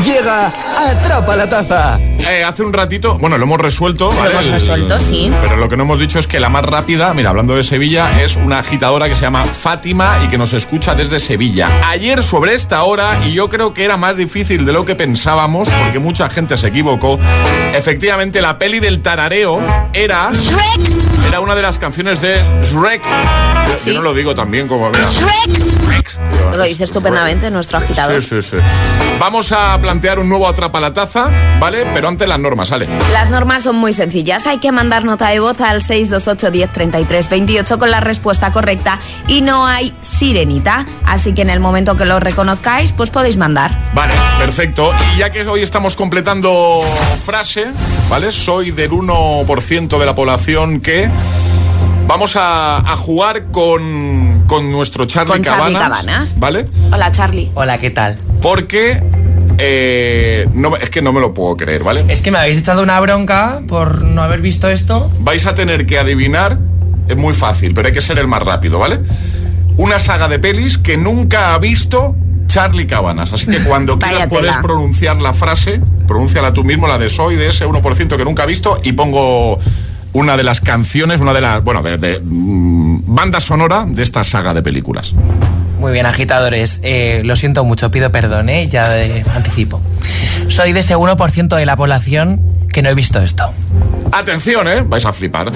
Llega, 0.03 0.51
atrapa 0.89 1.35
la 1.35 1.49
taza. 1.49 1.99
Eh, 2.29 2.43
hace 2.43 2.61
un 2.61 2.73
ratito, 2.73 3.17
bueno, 3.19 3.37
lo 3.37 3.45
hemos 3.45 3.59
resuelto. 3.59 4.11
Lo 4.11 4.29
hemos 4.29 4.45
resuelto, 4.47 4.99
sí. 4.99 5.31
Pero 5.41 5.55
lo 5.55 5.69
que 5.69 5.77
no 5.77 5.83
hemos 5.83 5.97
dicho 5.97 6.19
es 6.19 6.27
que 6.27 6.41
la 6.41 6.49
más 6.49 6.63
rápida, 6.63 7.13
mira, 7.13 7.29
hablando 7.29 7.55
de 7.55 7.63
Sevilla, 7.63 8.21
es 8.21 8.35
una 8.35 8.59
agitadora 8.59 9.07
que 9.07 9.15
se 9.15 9.21
llama 9.21 9.45
Fátima 9.45 10.19
y 10.25 10.27
que 10.27 10.37
nos 10.37 10.51
escucha 10.51 10.93
desde 10.93 11.21
Sevilla. 11.21 11.69
Ayer 11.89 12.21
sobre 12.21 12.53
esta 12.53 12.83
hora, 12.83 13.17
y 13.25 13.33
yo 13.33 13.47
creo 13.47 13.73
que 13.73 13.85
era 13.85 13.95
más 13.95 14.17
difícil 14.17 14.65
de 14.65 14.73
lo 14.73 14.85
que 14.85 14.95
pensábamos, 14.95 15.69
porque 15.69 15.99
mucha 15.99 16.29
gente 16.29 16.57
se 16.57 16.67
equivocó, 16.67 17.17
efectivamente 17.73 18.41
la 18.41 18.57
peli 18.57 18.81
del 18.81 19.01
tarareo 19.01 19.63
era... 19.93 20.29
Shrek. 20.33 21.25
Era 21.27 21.39
una 21.39 21.55
de 21.55 21.61
las 21.61 21.79
canciones 21.79 22.21
de 22.21 22.41
Shrek. 22.61 23.03
Yo, 23.85 23.93
no 23.93 24.01
lo 24.01 24.13
digo 24.13 24.35
también 24.35 24.67
como... 24.67 24.91
Shrek. 24.91 25.77
Lo 26.55 26.63
dice 26.63 26.85
estupendamente 26.85 27.51
nuestro 27.51 27.77
agitador. 27.77 28.21
Sí, 28.21 28.41
sí, 28.41 28.51
sí. 28.51 28.57
Vamos 29.19 29.51
a 29.51 29.79
plantear 29.79 30.19
un 30.19 30.29
nuevo 30.29 30.47
Atrapa 30.47 30.79
la 30.79 30.93
Taza, 30.93 31.29
¿vale? 31.59 31.85
Pero 31.93 32.07
antes 32.07 32.16
las 32.25 32.39
normas, 32.39 32.69
¿sale? 32.69 32.87
Las 33.11 33.29
normas 33.29 33.63
son 33.63 33.75
muy 33.75 33.93
sencillas. 33.93 34.47
Hay 34.47 34.59
que 34.59 34.71
mandar 34.71 35.05
nota 35.05 35.29
de 35.29 35.39
voz 35.39 35.59
al 35.61 35.83
628 35.83 36.51
10 36.51 36.71
33 36.71 37.29
28 37.29 37.77
con 37.77 37.91
la 37.91 37.99
respuesta 37.99 38.51
correcta 38.51 38.99
y 39.27 39.41
no 39.41 39.67
hay 39.67 39.95
sirenita. 40.01 40.85
Así 41.05 41.33
que 41.33 41.41
en 41.43 41.49
el 41.49 41.59
momento 41.59 41.95
que 41.95 42.05
lo 42.05 42.19
reconozcáis, 42.19 42.91
pues 42.91 43.09
podéis 43.09 43.37
mandar. 43.37 43.77
Vale, 43.93 44.13
perfecto. 44.39 44.89
Y 45.15 45.19
ya 45.19 45.29
que 45.29 45.45
hoy 45.45 45.61
estamos 45.61 45.95
completando 45.95 46.81
frase, 47.25 47.65
¿vale? 48.09 48.31
Soy 48.31 48.71
del 48.71 48.91
1% 48.91 49.99
de 49.99 50.05
la 50.05 50.15
población 50.15 50.79
que... 50.79 51.09
Vamos 52.07 52.37
a, 52.37 52.81
jugar 52.97 53.47
con, 53.51 54.45
con, 54.47 54.71
nuestro 54.71 55.05
Charlie, 55.05 55.33
con 55.33 55.43
Charlie 55.43 55.73
Cabanas, 55.73 56.39
¿Vale? 56.39 56.65
Hola, 56.93 57.11
Charlie. 57.11 57.51
Hola, 57.53 57.77
¿qué 57.79 57.89
tal? 57.89 58.17
Porque 58.41 59.03
eh, 59.57 60.47
no, 60.53 60.75
es 60.75 60.89
que 60.89 61.01
no 61.01 61.13
me 61.13 61.19
lo 61.19 61.33
puedo 61.33 61.57
creer, 61.57 61.83
¿vale? 61.83 62.05
Es 62.07 62.21
que 62.21 62.31
me 62.31 62.37
habéis 62.37 62.59
echado 62.59 62.83
una 62.83 62.99
bronca 62.99 63.61
por 63.67 64.03
no 64.03 64.21
haber 64.21 64.41
visto 64.41 64.69
esto. 64.69 65.11
Vais 65.19 65.45
a 65.45 65.55
tener 65.55 65.85
que 65.85 65.97
adivinar, 65.97 66.57
es 67.07 67.17
muy 67.17 67.33
fácil, 67.33 67.73
pero 67.73 67.87
hay 67.87 67.93
que 67.93 68.01
ser 68.01 68.19
el 68.19 68.27
más 68.27 68.43
rápido, 68.43 68.79
¿vale? 68.79 68.99
Una 69.77 69.99
saga 69.99 70.27
de 70.27 70.39
pelis 70.39 70.77
que 70.77 70.97
nunca 70.97 71.53
ha 71.53 71.59
visto 71.59 72.15
Charlie 72.47 72.87
Cabanas. 72.87 73.33
Así 73.33 73.45
que 73.47 73.59
cuando 73.63 73.99
quieras 73.99 74.27
puedes 74.29 74.57
pronunciar 74.57 75.17
la 75.17 75.33
frase, 75.33 75.81
pronúnciala 76.07 76.53
tú 76.53 76.63
mismo, 76.63 76.87
la 76.87 76.97
de 76.97 77.09
soy 77.09 77.35
de 77.35 77.49
ese 77.49 77.67
1% 77.67 78.17
que 78.17 78.25
nunca 78.25 78.43
ha 78.43 78.47
visto, 78.47 78.79
y 78.83 78.93
pongo 78.93 79.59
una 80.17 80.35
de 80.35 80.43
las 80.43 80.61
canciones, 80.61 81.21
una 81.21 81.31
de 81.31 81.41
las, 81.41 81.63
bueno, 81.63 81.83
de, 81.83 82.19
mm, 82.23 83.01
banda 83.05 83.39
sonora 83.39 83.85
de 83.87 84.01
esta 84.01 84.23
saga 84.23 84.51
de 84.55 84.63
películas. 84.63 85.13
Muy 85.79 85.91
bien, 85.91 86.07
agitadores. 86.07 86.79
Eh, 86.81 87.21
lo 87.23 87.35
siento 87.35 87.63
mucho, 87.63 87.91
pido 87.91 88.11
perdón, 88.11 88.49
¿eh? 88.49 88.67
ya 88.67 88.89
de 88.89 89.23
anticipo. 89.35 89.79
Soy 90.47 90.73
de 90.73 90.79
ese 90.79 90.95
1% 90.95 91.55
de 91.55 91.65
la 91.67 91.75
población 91.75 92.41
que 92.73 92.81
no 92.81 92.89
he 92.89 92.95
visto 92.95 93.21
esto. 93.21 93.53
Atención, 94.11 94.67
¿eh? 94.67 94.81
Vais 94.81 95.05
a 95.05 95.13
flipar. 95.13 95.51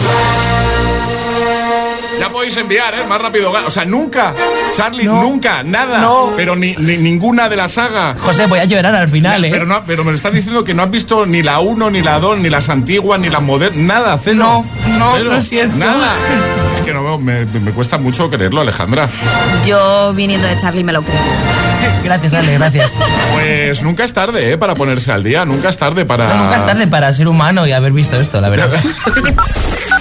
Ya 2.22 2.30
podéis 2.30 2.56
enviar, 2.56 2.94
¿eh? 2.94 3.04
Más 3.10 3.20
rápido. 3.20 3.52
O 3.52 3.70
sea, 3.72 3.84
nunca, 3.84 4.36
Charlie, 4.78 5.06
nunca, 5.06 5.64
nada. 5.64 6.08
Pero 6.36 6.56
ni, 6.56 6.76
ninguna 6.76 7.50
de 7.50 7.56
la 7.56 7.68
saga. 7.68 8.16
José, 8.20 8.46
voy 8.46 8.60
a 8.60 8.66
llorar 8.66 8.94
al 8.94 9.10
final, 9.10 9.44
¿eh? 9.44 9.50
Pero, 9.50 9.66
no, 9.66 9.82
pero 9.88 10.04
me 10.04 10.14
estás 10.14 10.32
diciendo 10.32 10.64
que 10.64 10.76
no 10.76 10.84
has 10.84 10.92
visto 10.92 11.26
ni 11.26 11.42
la 11.42 11.60
1, 11.62 11.90
ni 11.90 12.04
la 12.04 12.20
2, 12.20 12.38
ni 12.38 12.52
las 12.52 12.70
antiguas, 12.70 13.20
ni 13.20 13.30
las 13.30 13.42
modernas. 13.42 13.76
Nada, 13.84 14.20
cero. 14.22 14.36
No, 14.38 14.66
no, 15.00 15.18
no 15.18 15.36
es 15.36 15.50
cierto. 15.50 15.76
Nada. 15.78 16.14
Es 16.78 16.86
que 16.86 16.94
no, 16.94 17.18
me, 17.20 17.46
me 17.46 17.72
cuesta 17.74 18.00
mucho 18.00 18.30
creerlo, 18.32 18.62
Alejandra. 18.62 19.08
Yo, 19.66 20.14
viniendo 20.16 20.48
de 20.48 20.58
Charlie, 20.58 20.84
me 20.84 20.94
lo 20.94 21.04
creo. 21.04 21.20
Gracias, 22.04 22.34
Ale, 22.34 22.58
gracias. 22.58 22.94
Pues 23.34 23.84
nunca 23.84 24.04
es 24.04 24.14
tarde, 24.14 24.52
¿eh? 24.52 24.58
Para 24.58 24.76
ponerse 24.76 25.12
al 25.12 25.24
día. 25.24 25.46
Nunca 25.46 25.70
es 25.70 25.78
tarde 25.78 26.06
para. 26.06 26.34
nunca 26.36 26.56
es 26.56 26.66
tarde 26.66 26.88
para 26.88 27.14
ser 27.14 27.28
humano 27.28 27.68
y 27.68 27.72
haber 27.72 27.92
visto 27.92 28.20
esto, 28.20 28.42
la 28.42 28.50
verdad. 28.50 28.70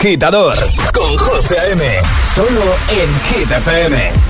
Agitador 0.00 0.54
con 0.94 1.14
José 1.18 1.58
A.M. 1.58 1.98
Solo 2.34 2.48
en 2.88 3.20
Hit 3.28 3.50
FM. 3.50 4.29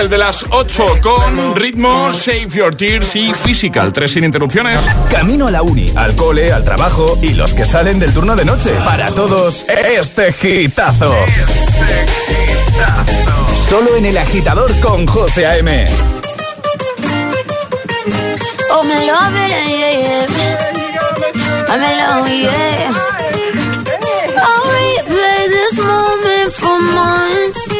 el 0.00 0.08
de 0.08 0.18
las 0.18 0.46
8 0.50 1.00
con 1.02 1.54
ritmo, 1.56 2.10
Save 2.10 2.48
Your 2.48 2.74
Tears 2.74 3.14
y 3.16 3.34
Physical. 3.34 3.92
Tres 3.92 4.12
sin 4.12 4.24
interrupciones. 4.24 4.80
Camino 5.10 5.46
a 5.46 5.50
la 5.50 5.62
uni, 5.62 5.92
al 5.94 6.16
cole, 6.16 6.50
al 6.52 6.64
trabajo 6.64 7.18
y 7.20 7.34
los 7.34 7.52
que 7.52 7.66
salen 7.66 7.98
del 7.98 8.12
turno 8.14 8.34
de 8.34 8.46
noche. 8.46 8.70
Para 8.84 9.10
todos, 9.10 9.66
este 9.68 10.34
hitazo. 10.42 11.14
Solo 13.68 13.96
en 13.96 14.06
el 14.06 14.16
agitador 14.16 14.74
con 14.80 15.06
José 15.06 15.46
A.M. 15.46 15.88
Oh, 18.72 18.84
me 18.84 19.06
love 19.06 19.36
it, 19.36 19.50
yeah, 19.68 19.92
yeah. 19.98 20.26
I'm 21.68 21.82
alone, 21.82 22.40
yeah. 22.40 22.94
I'll 24.36 24.64
replay 24.64 25.48
this 25.48 25.78
moment 25.78 26.52
for 26.54 26.80
months. 26.80 27.79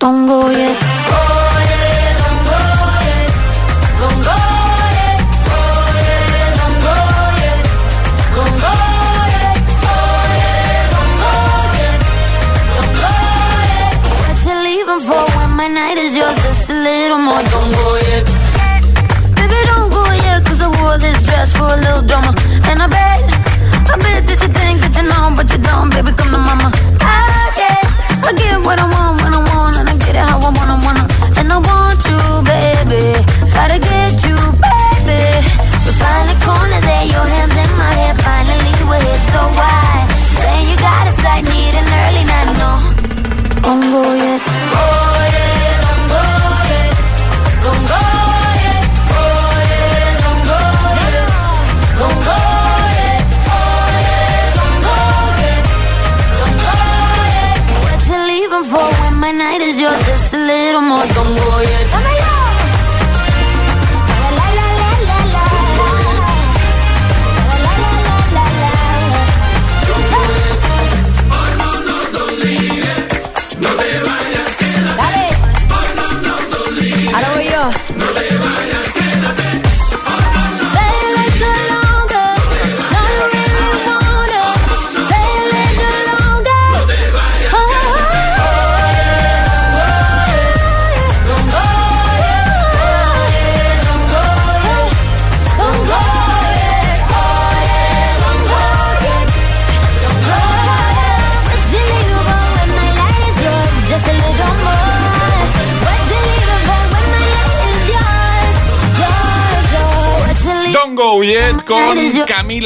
Don't 0.00 0.24
go 0.26 0.48
yet. 0.48 0.78
Oh, 0.80 1.49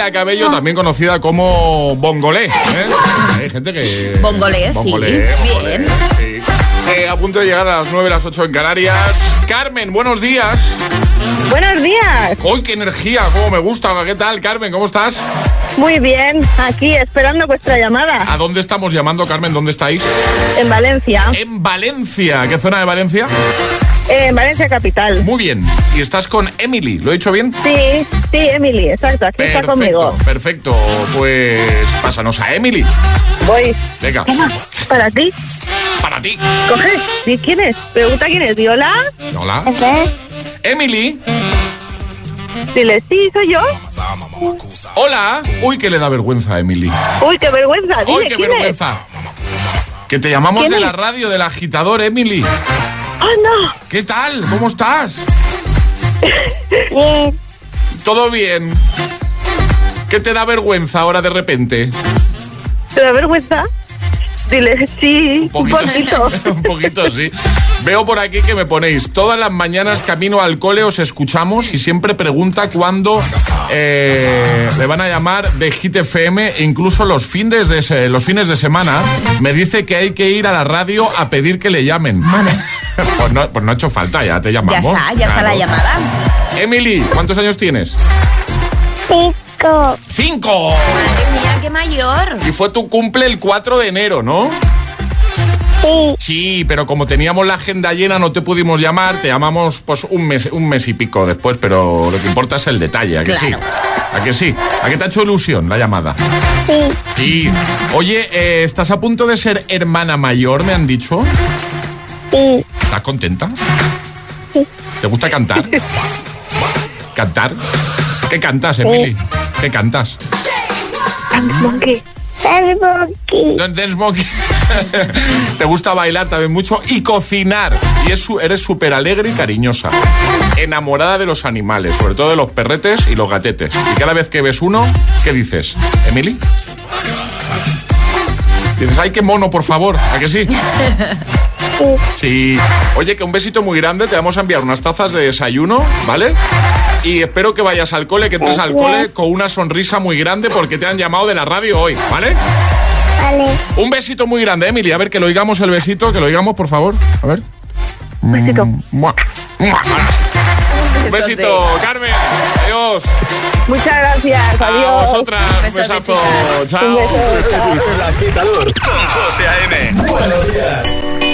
Camila 0.04 0.12
Cabello, 0.12 0.50
también 0.50 0.76
conocida 0.76 1.18
como 1.20 1.96
Bongolé. 1.96 2.46
¿eh? 2.46 2.50
Hay 3.38 3.50
gente 3.50 3.72
que. 3.72 4.18
Bongolé, 4.20 4.68
sí. 4.68 4.74
Bongolé, 4.74 5.10
Bien. 5.10 5.26
Bongolé, 5.48 5.86
sí. 6.18 6.42
Eh, 6.96 7.08
a 7.08 7.16
punto 7.16 7.38
de 7.38 7.46
llegar 7.46 7.66
a 7.66 7.78
las 7.78 7.86
9, 7.90 8.10
las 8.10 8.24
8 8.26 8.44
en 8.44 8.52
Canarias. 8.52 9.16
Carmen, 9.48 9.92
buenos 9.92 10.20
días. 10.20 10.60
Buenos 11.48 11.82
días. 11.82 12.36
¡Uy, 12.42 12.62
qué 12.62 12.74
energía! 12.74 13.22
¿Cómo 13.32 13.50
me 13.50 13.58
gusta? 13.58 13.94
¿Qué 14.04 14.14
tal, 14.14 14.40
Carmen? 14.42 14.70
¿Cómo 14.70 14.84
estás? 14.84 15.22
Muy 15.78 15.98
bien, 15.98 16.46
aquí 16.58 16.94
esperando 16.94 17.46
vuestra 17.46 17.78
llamada. 17.78 18.26
¿A 18.30 18.36
dónde 18.36 18.60
estamos 18.60 18.92
llamando, 18.92 19.26
Carmen? 19.26 19.54
¿Dónde 19.54 19.70
estáis? 19.70 20.02
En 20.58 20.68
Valencia. 20.68 21.24
En 21.32 21.62
Valencia. 21.62 22.46
¿Qué 22.48 22.58
zona 22.58 22.80
de 22.80 22.84
Valencia? 22.84 23.26
En 24.16 24.34
Valencia 24.36 24.68
Capital. 24.68 25.24
Muy 25.24 25.38
bien. 25.38 25.64
¿Y 25.96 26.00
estás 26.00 26.28
con 26.28 26.48
Emily? 26.58 26.98
¿Lo 26.98 27.10
he 27.10 27.14
dicho 27.14 27.32
bien? 27.32 27.52
Sí, 27.52 28.06
sí, 28.30 28.38
Emily, 28.48 28.90
exacto. 28.90 29.26
Aquí 29.26 29.42
está 29.42 29.62
conmigo. 29.62 30.16
Perfecto. 30.24 30.72
Pues 31.16 31.60
pásanos 32.00 32.38
a 32.38 32.54
Emily. 32.54 32.84
Voy. 33.44 33.74
Venga. 34.00 34.24
para 34.88 35.10
ti. 35.10 35.32
Para 36.00 36.20
ti. 36.20 36.38
Coge. 36.68 37.38
quién 37.38 37.58
es? 37.58 37.76
Pregunta 37.92 38.26
quién 38.26 38.42
es. 38.42 38.56
¿Hola? 38.56 38.92
Hola. 39.36 39.64
Emily. 40.62 41.20
Dile, 42.72 43.02
sí, 43.08 43.30
soy 43.32 43.52
yo. 43.52 43.60
Hola. 44.94 45.42
Uy, 45.62 45.76
que 45.76 45.90
le 45.90 45.98
da 45.98 46.08
vergüenza 46.08 46.54
a 46.54 46.60
Emily. 46.60 46.90
Uy, 47.26 47.36
qué 47.38 47.50
vergüenza. 47.50 48.04
Dile, 48.04 48.16
Uy, 48.16 48.28
qué 48.28 48.36
vergüenza. 48.36 48.96
Que 50.06 50.20
te 50.20 50.30
llamamos 50.30 50.70
de 50.70 50.78
la 50.78 50.92
radio 50.92 51.28
del 51.28 51.42
agitador, 51.42 52.00
Emily. 52.00 52.44
¡Oh, 53.20 53.42
no! 53.42 53.72
¿Qué 53.88 54.02
tal? 54.02 54.44
¿Cómo 54.50 54.68
estás? 54.68 55.20
Bien. 56.90 57.38
¿Todo 58.04 58.30
bien? 58.30 58.72
¿Qué 60.10 60.20
te 60.20 60.34
da 60.34 60.44
vergüenza 60.44 61.00
ahora 61.00 61.22
de 61.22 61.30
repente? 61.30 61.90
¿Te 62.94 63.00
da 63.00 63.12
vergüenza? 63.12 63.64
Dile, 64.50 64.86
sí, 65.00 65.50
un 65.52 65.68
poquito. 65.68 66.30
Un 66.54 66.62
poquito, 66.62 67.10
sí. 67.10 67.30
Veo 67.82 68.04
por 68.04 68.18
aquí 68.18 68.40
que 68.42 68.54
me 68.54 68.64
ponéis, 68.64 69.12
todas 69.12 69.38
las 69.38 69.50
mañanas 69.50 70.02
camino 70.02 70.40
al 70.40 70.58
cole 70.58 70.82
os 70.84 70.98
escuchamos 70.98 71.74
y 71.74 71.78
siempre 71.78 72.14
pregunta 72.14 72.70
cuándo 72.70 73.20
eh, 73.70 74.70
le 74.78 74.86
van 74.86 75.00
a 75.00 75.08
llamar 75.08 75.52
de 75.54 75.70
Hit 75.70 75.96
FM 75.96 76.54
e 76.56 76.62
incluso 76.62 77.04
los 77.04 77.26
fines, 77.26 77.68
de, 77.68 78.08
los 78.08 78.24
fines 78.24 78.48
de 78.48 78.56
semana 78.56 79.02
me 79.40 79.52
dice 79.52 79.84
que 79.84 79.96
hay 79.96 80.10
que 80.12 80.30
ir 80.30 80.46
a 80.46 80.52
la 80.52 80.64
radio 80.64 81.06
a 81.18 81.28
pedir 81.28 81.58
que 81.58 81.68
le 81.68 81.84
llamen. 81.84 82.22
pues, 83.18 83.32
no, 83.32 83.48
pues 83.50 83.64
no 83.64 83.72
ha 83.72 83.74
hecho 83.74 83.90
falta, 83.90 84.24
ya 84.24 84.40
te 84.40 84.50
llamamos. 84.52 84.84
Ya 84.84 84.98
está, 84.98 85.14
ya 85.14 85.26
está 85.26 85.42
la 85.42 85.54
llamada. 85.54 85.98
Emily, 86.58 87.00
¿cuántos 87.12 87.36
años 87.36 87.56
tienes? 87.56 87.94
Cinco. 89.64 89.96
¡Cinco! 90.10 90.70
Madre 90.70 91.40
mía, 91.40 91.58
qué 91.62 91.70
mayor. 91.70 92.38
Y 92.46 92.52
fue 92.52 92.68
tu 92.68 92.86
cumple 92.90 93.24
el 93.24 93.38
4 93.38 93.78
de 93.78 93.88
enero, 93.88 94.22
¿no? 94.22 94.50
Sí. 95.80 96.14
Sí, 96.18 96.64
pero 96.66 96.86
como 96.86 97.06
teníamos 97.06 97.46
la 97.46 97.54
agenda 97.54 97.94
llena 97.94 98.18
no 98.18 98.30
te 98.30 98.42
pudimos 98.42 98.78
llamar, 98.78 99.16
te 99.22 99.28
llamamos 99.28 99.82
pues 99.84 100.04
un 100.10 100.26
mes, 100.26 100.50
un 100.52 100.68
mes 100.68 100.86
y 100.88 100.92
pico 100.92 101.26
después, 101.26 101.56
pero 101.58 102.10
lo 102.10 102.20
que 102.20 102.28
importa 102.28 102.56
es 102.56 102.66
el 102.66 102.78
detalle, 102.78 103.18
¿a 103.18 103.24
que 103.24 103.34
sí? 103.34 103.52
¿A 104.12 104.20
que 104.20 104.34
sí? 104.34 104.54
¿A 104.82 104.88
qué 104.90 104.98
te 104.98 105.04
ha 105.04 105.06
hecho 105.06 105.22
ilusión 105.22 105.66
la 105.68 105.78
llamada? 105.78 106.14
Sí. 106.66 106.78
Sí. 107.16 107.50
Oye, 107.94 108.28
eh, 108.32 108.64
¿estás 108.64 108.90
a 108.90 109.00
punto 109.00 109.26
de 109.26 109.38
ser 109.38 109.64
hermana 109.68 110.18
mayor, 110.18 110.62
me 110.64 110.74
han 110.74 110.86
dicho? 110.86 111.24
Sí. 112.30 112.64
¿Estás 112.82 113.00
contenta? 113.00 113.48
Sí. 114.52 114.66
¿Te 115.00 115.06
gusta 115.06 115.30
cantar? 115.30 115.64
¿Cantar? 117.14 117.52
¿Qué 118.34 118.40
cantas, 118.40 118.80
Emily? 118.80 119.16
¿Qué 119.60 119.70
cantas? 119.70 120.18
Dance 121.30 121.52
Monkey. 121.62 122.02
Dance 122.42 122.76
Monkey. 122.80 123.56
Dance 123.56 123.94
Monkey. 123.94 124.26
Te 125.58 125.64
gusta 125.64 125.94
bailar 125.94 126.28
también 126.28 126.52
mucho 126.52 126.80
y 126.88 127.04
cocinar. 127.04 127.78
Y 128.08 128.10
es, 128.10 128.26
eres 128.42 128.60
súper 128.60 128.92
alegre 128.92 129.30
y 129.30 129.32
cariñosa. 129.34 129.90
Enamorada 130.56 131.16
de 131.18 131.26
los 131.26 131.44
animales, 131.44 131.94
sobre 131.94 132.16
todo 132.16 132.30
de 132.30 132.34
los 132.34 132.50
perretes 132.50 133.06
y 133.08 133.14
los 133.14 133.30
gatetes. 133.30 133.72
Y 133.92 134.00
cada 134.00 134.14
vez 134.14 134.28
que 134.28 134.42
ves 134.42 134.62
uno, 134.62 134.84
¿qué 135.22 135.32
dices? 135.32 135.76
¿Emily? 136.08 136.36
Dices, 138.80 138.98
ay, 138.98 139.10
qué 139.10 139.22
mono, 139.22 139.48
por 139.48 139.62
favor. 139.62 139.96
¿A 140.12 140.18
que 140.18 140.28
sí? 140.28 140.48
Sí. 142.16 142.58
Oye, 142.96 143.16
que 143.16 143.24
un 143.24 143.32
besito 143.32 143.62
muy 143.62 143.80
grande. 143.80 144.06
Te 144.06 144.16
vamos 144.16 144.36
a 144.38 144.40
enviar 144.40 144.62
unas 144.62 144.80
tazas 144.80 145.12
de 145.12 145.22
desayuno, 145.26 145.84
¿vale? 146.06 146.32
Y 147.02 147.22
espero 147.22 147.54
que 147.54 147.62
vayas 147.62 147.92
al 147.92 148.06
cole, 148.06 148.28
que 148.28 148.36
entres 148.36 148.58
al 148.58 148.76
cole 148.76 149.12
con 149.12 149.30
una 149.30 149.48
sonrisa 149.48 149.98
muy 149.98 150.18
grande 150.18 150.48
porque 150.50 150.78
te 150.78 150.86
han 150.86 150.96
llamado 150.96 151.26
de 151.26 151.34
la 151.34 151.44
radio 151.44 151.78
hoy, 151.80 151.96
¿vale? 152.10 152.34
Vale. 153.22 153.44
Un 153.76 153.90
besito 153.90 154.26
muy 154.26 154.40
grande, 154.42 154.68
Emily. 154.68 154.92
A 154.92 154.98
ver, 154.98 155.10
que 155.10 155.20
lo 155.20 155.26
oigamos 155.26 155.60
el 155.60 155.70
besito, 155.70 156.12
que 156.12 156.20
lo 156.20 156.26
oigamos, 156.26 156.54
por 156.54 156.68
favor. 156.68 156.94
A 157.22 157.26
ver. 157.26 157.40
Un 158.22 158.32
besito. 158.32 158.66
Mua. 158.92 159.14
Mua. 159.58 159.82
Un 161.04 161.10
besito, 161.10 161.78
Carmen. 161.82 162.10
Adiós. 162.64 163.04
Muchas 163.68 163.96
gracias. 163.96 164.60
A 164.60 164.66
Adiós. 164.66 165.10
vosotras. 165.10 165.42
Un 165.68 165.74
besazo. 165.74 166.14
Chao. 166.66 166.86
Un 166.86 166.94
beso. 166.94 167.14
El 167.94 168.00
agitador 168.02 168.72
con 168.80 169.06
José 169.06 169.48
A.M. 169.48 169.92
Buenos 170.06 170.52
días. 170.52 171.33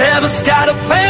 See, 0.00 0.06
heaven's 0.06 0.40
got 0.40 0.66
a 0.70 0.72
plan 0.88 1.09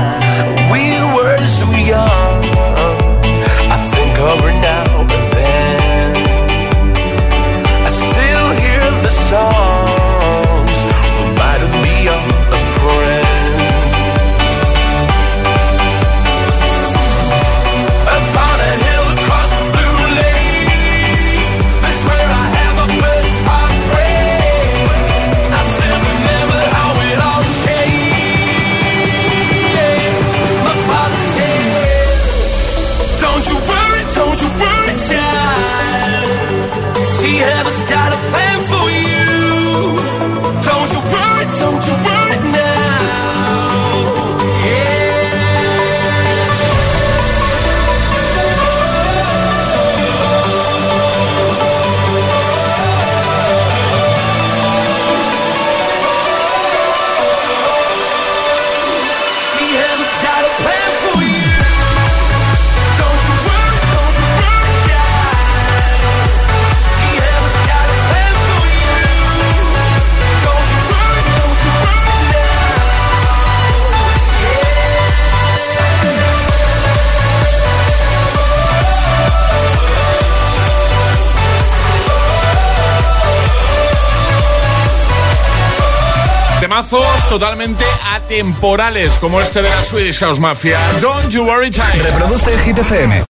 Temazos 86.81 87.29
totalmente 87.29 87.85
atemporales, 88.13 89.13
como 89.13 89.39
este 89.41 89.61
de 89.61 89.69
la 89.69 89.83
Swedish 89.83 90.19
House 90.19 90.39
Mafia. 90.39 90.79
Don't 91.01 91.29
you 91.29 91.43
worry, 91.43 91.69
child. 91.69 92.01
Reproduce 92.01 92.53
el. 92.53 93.23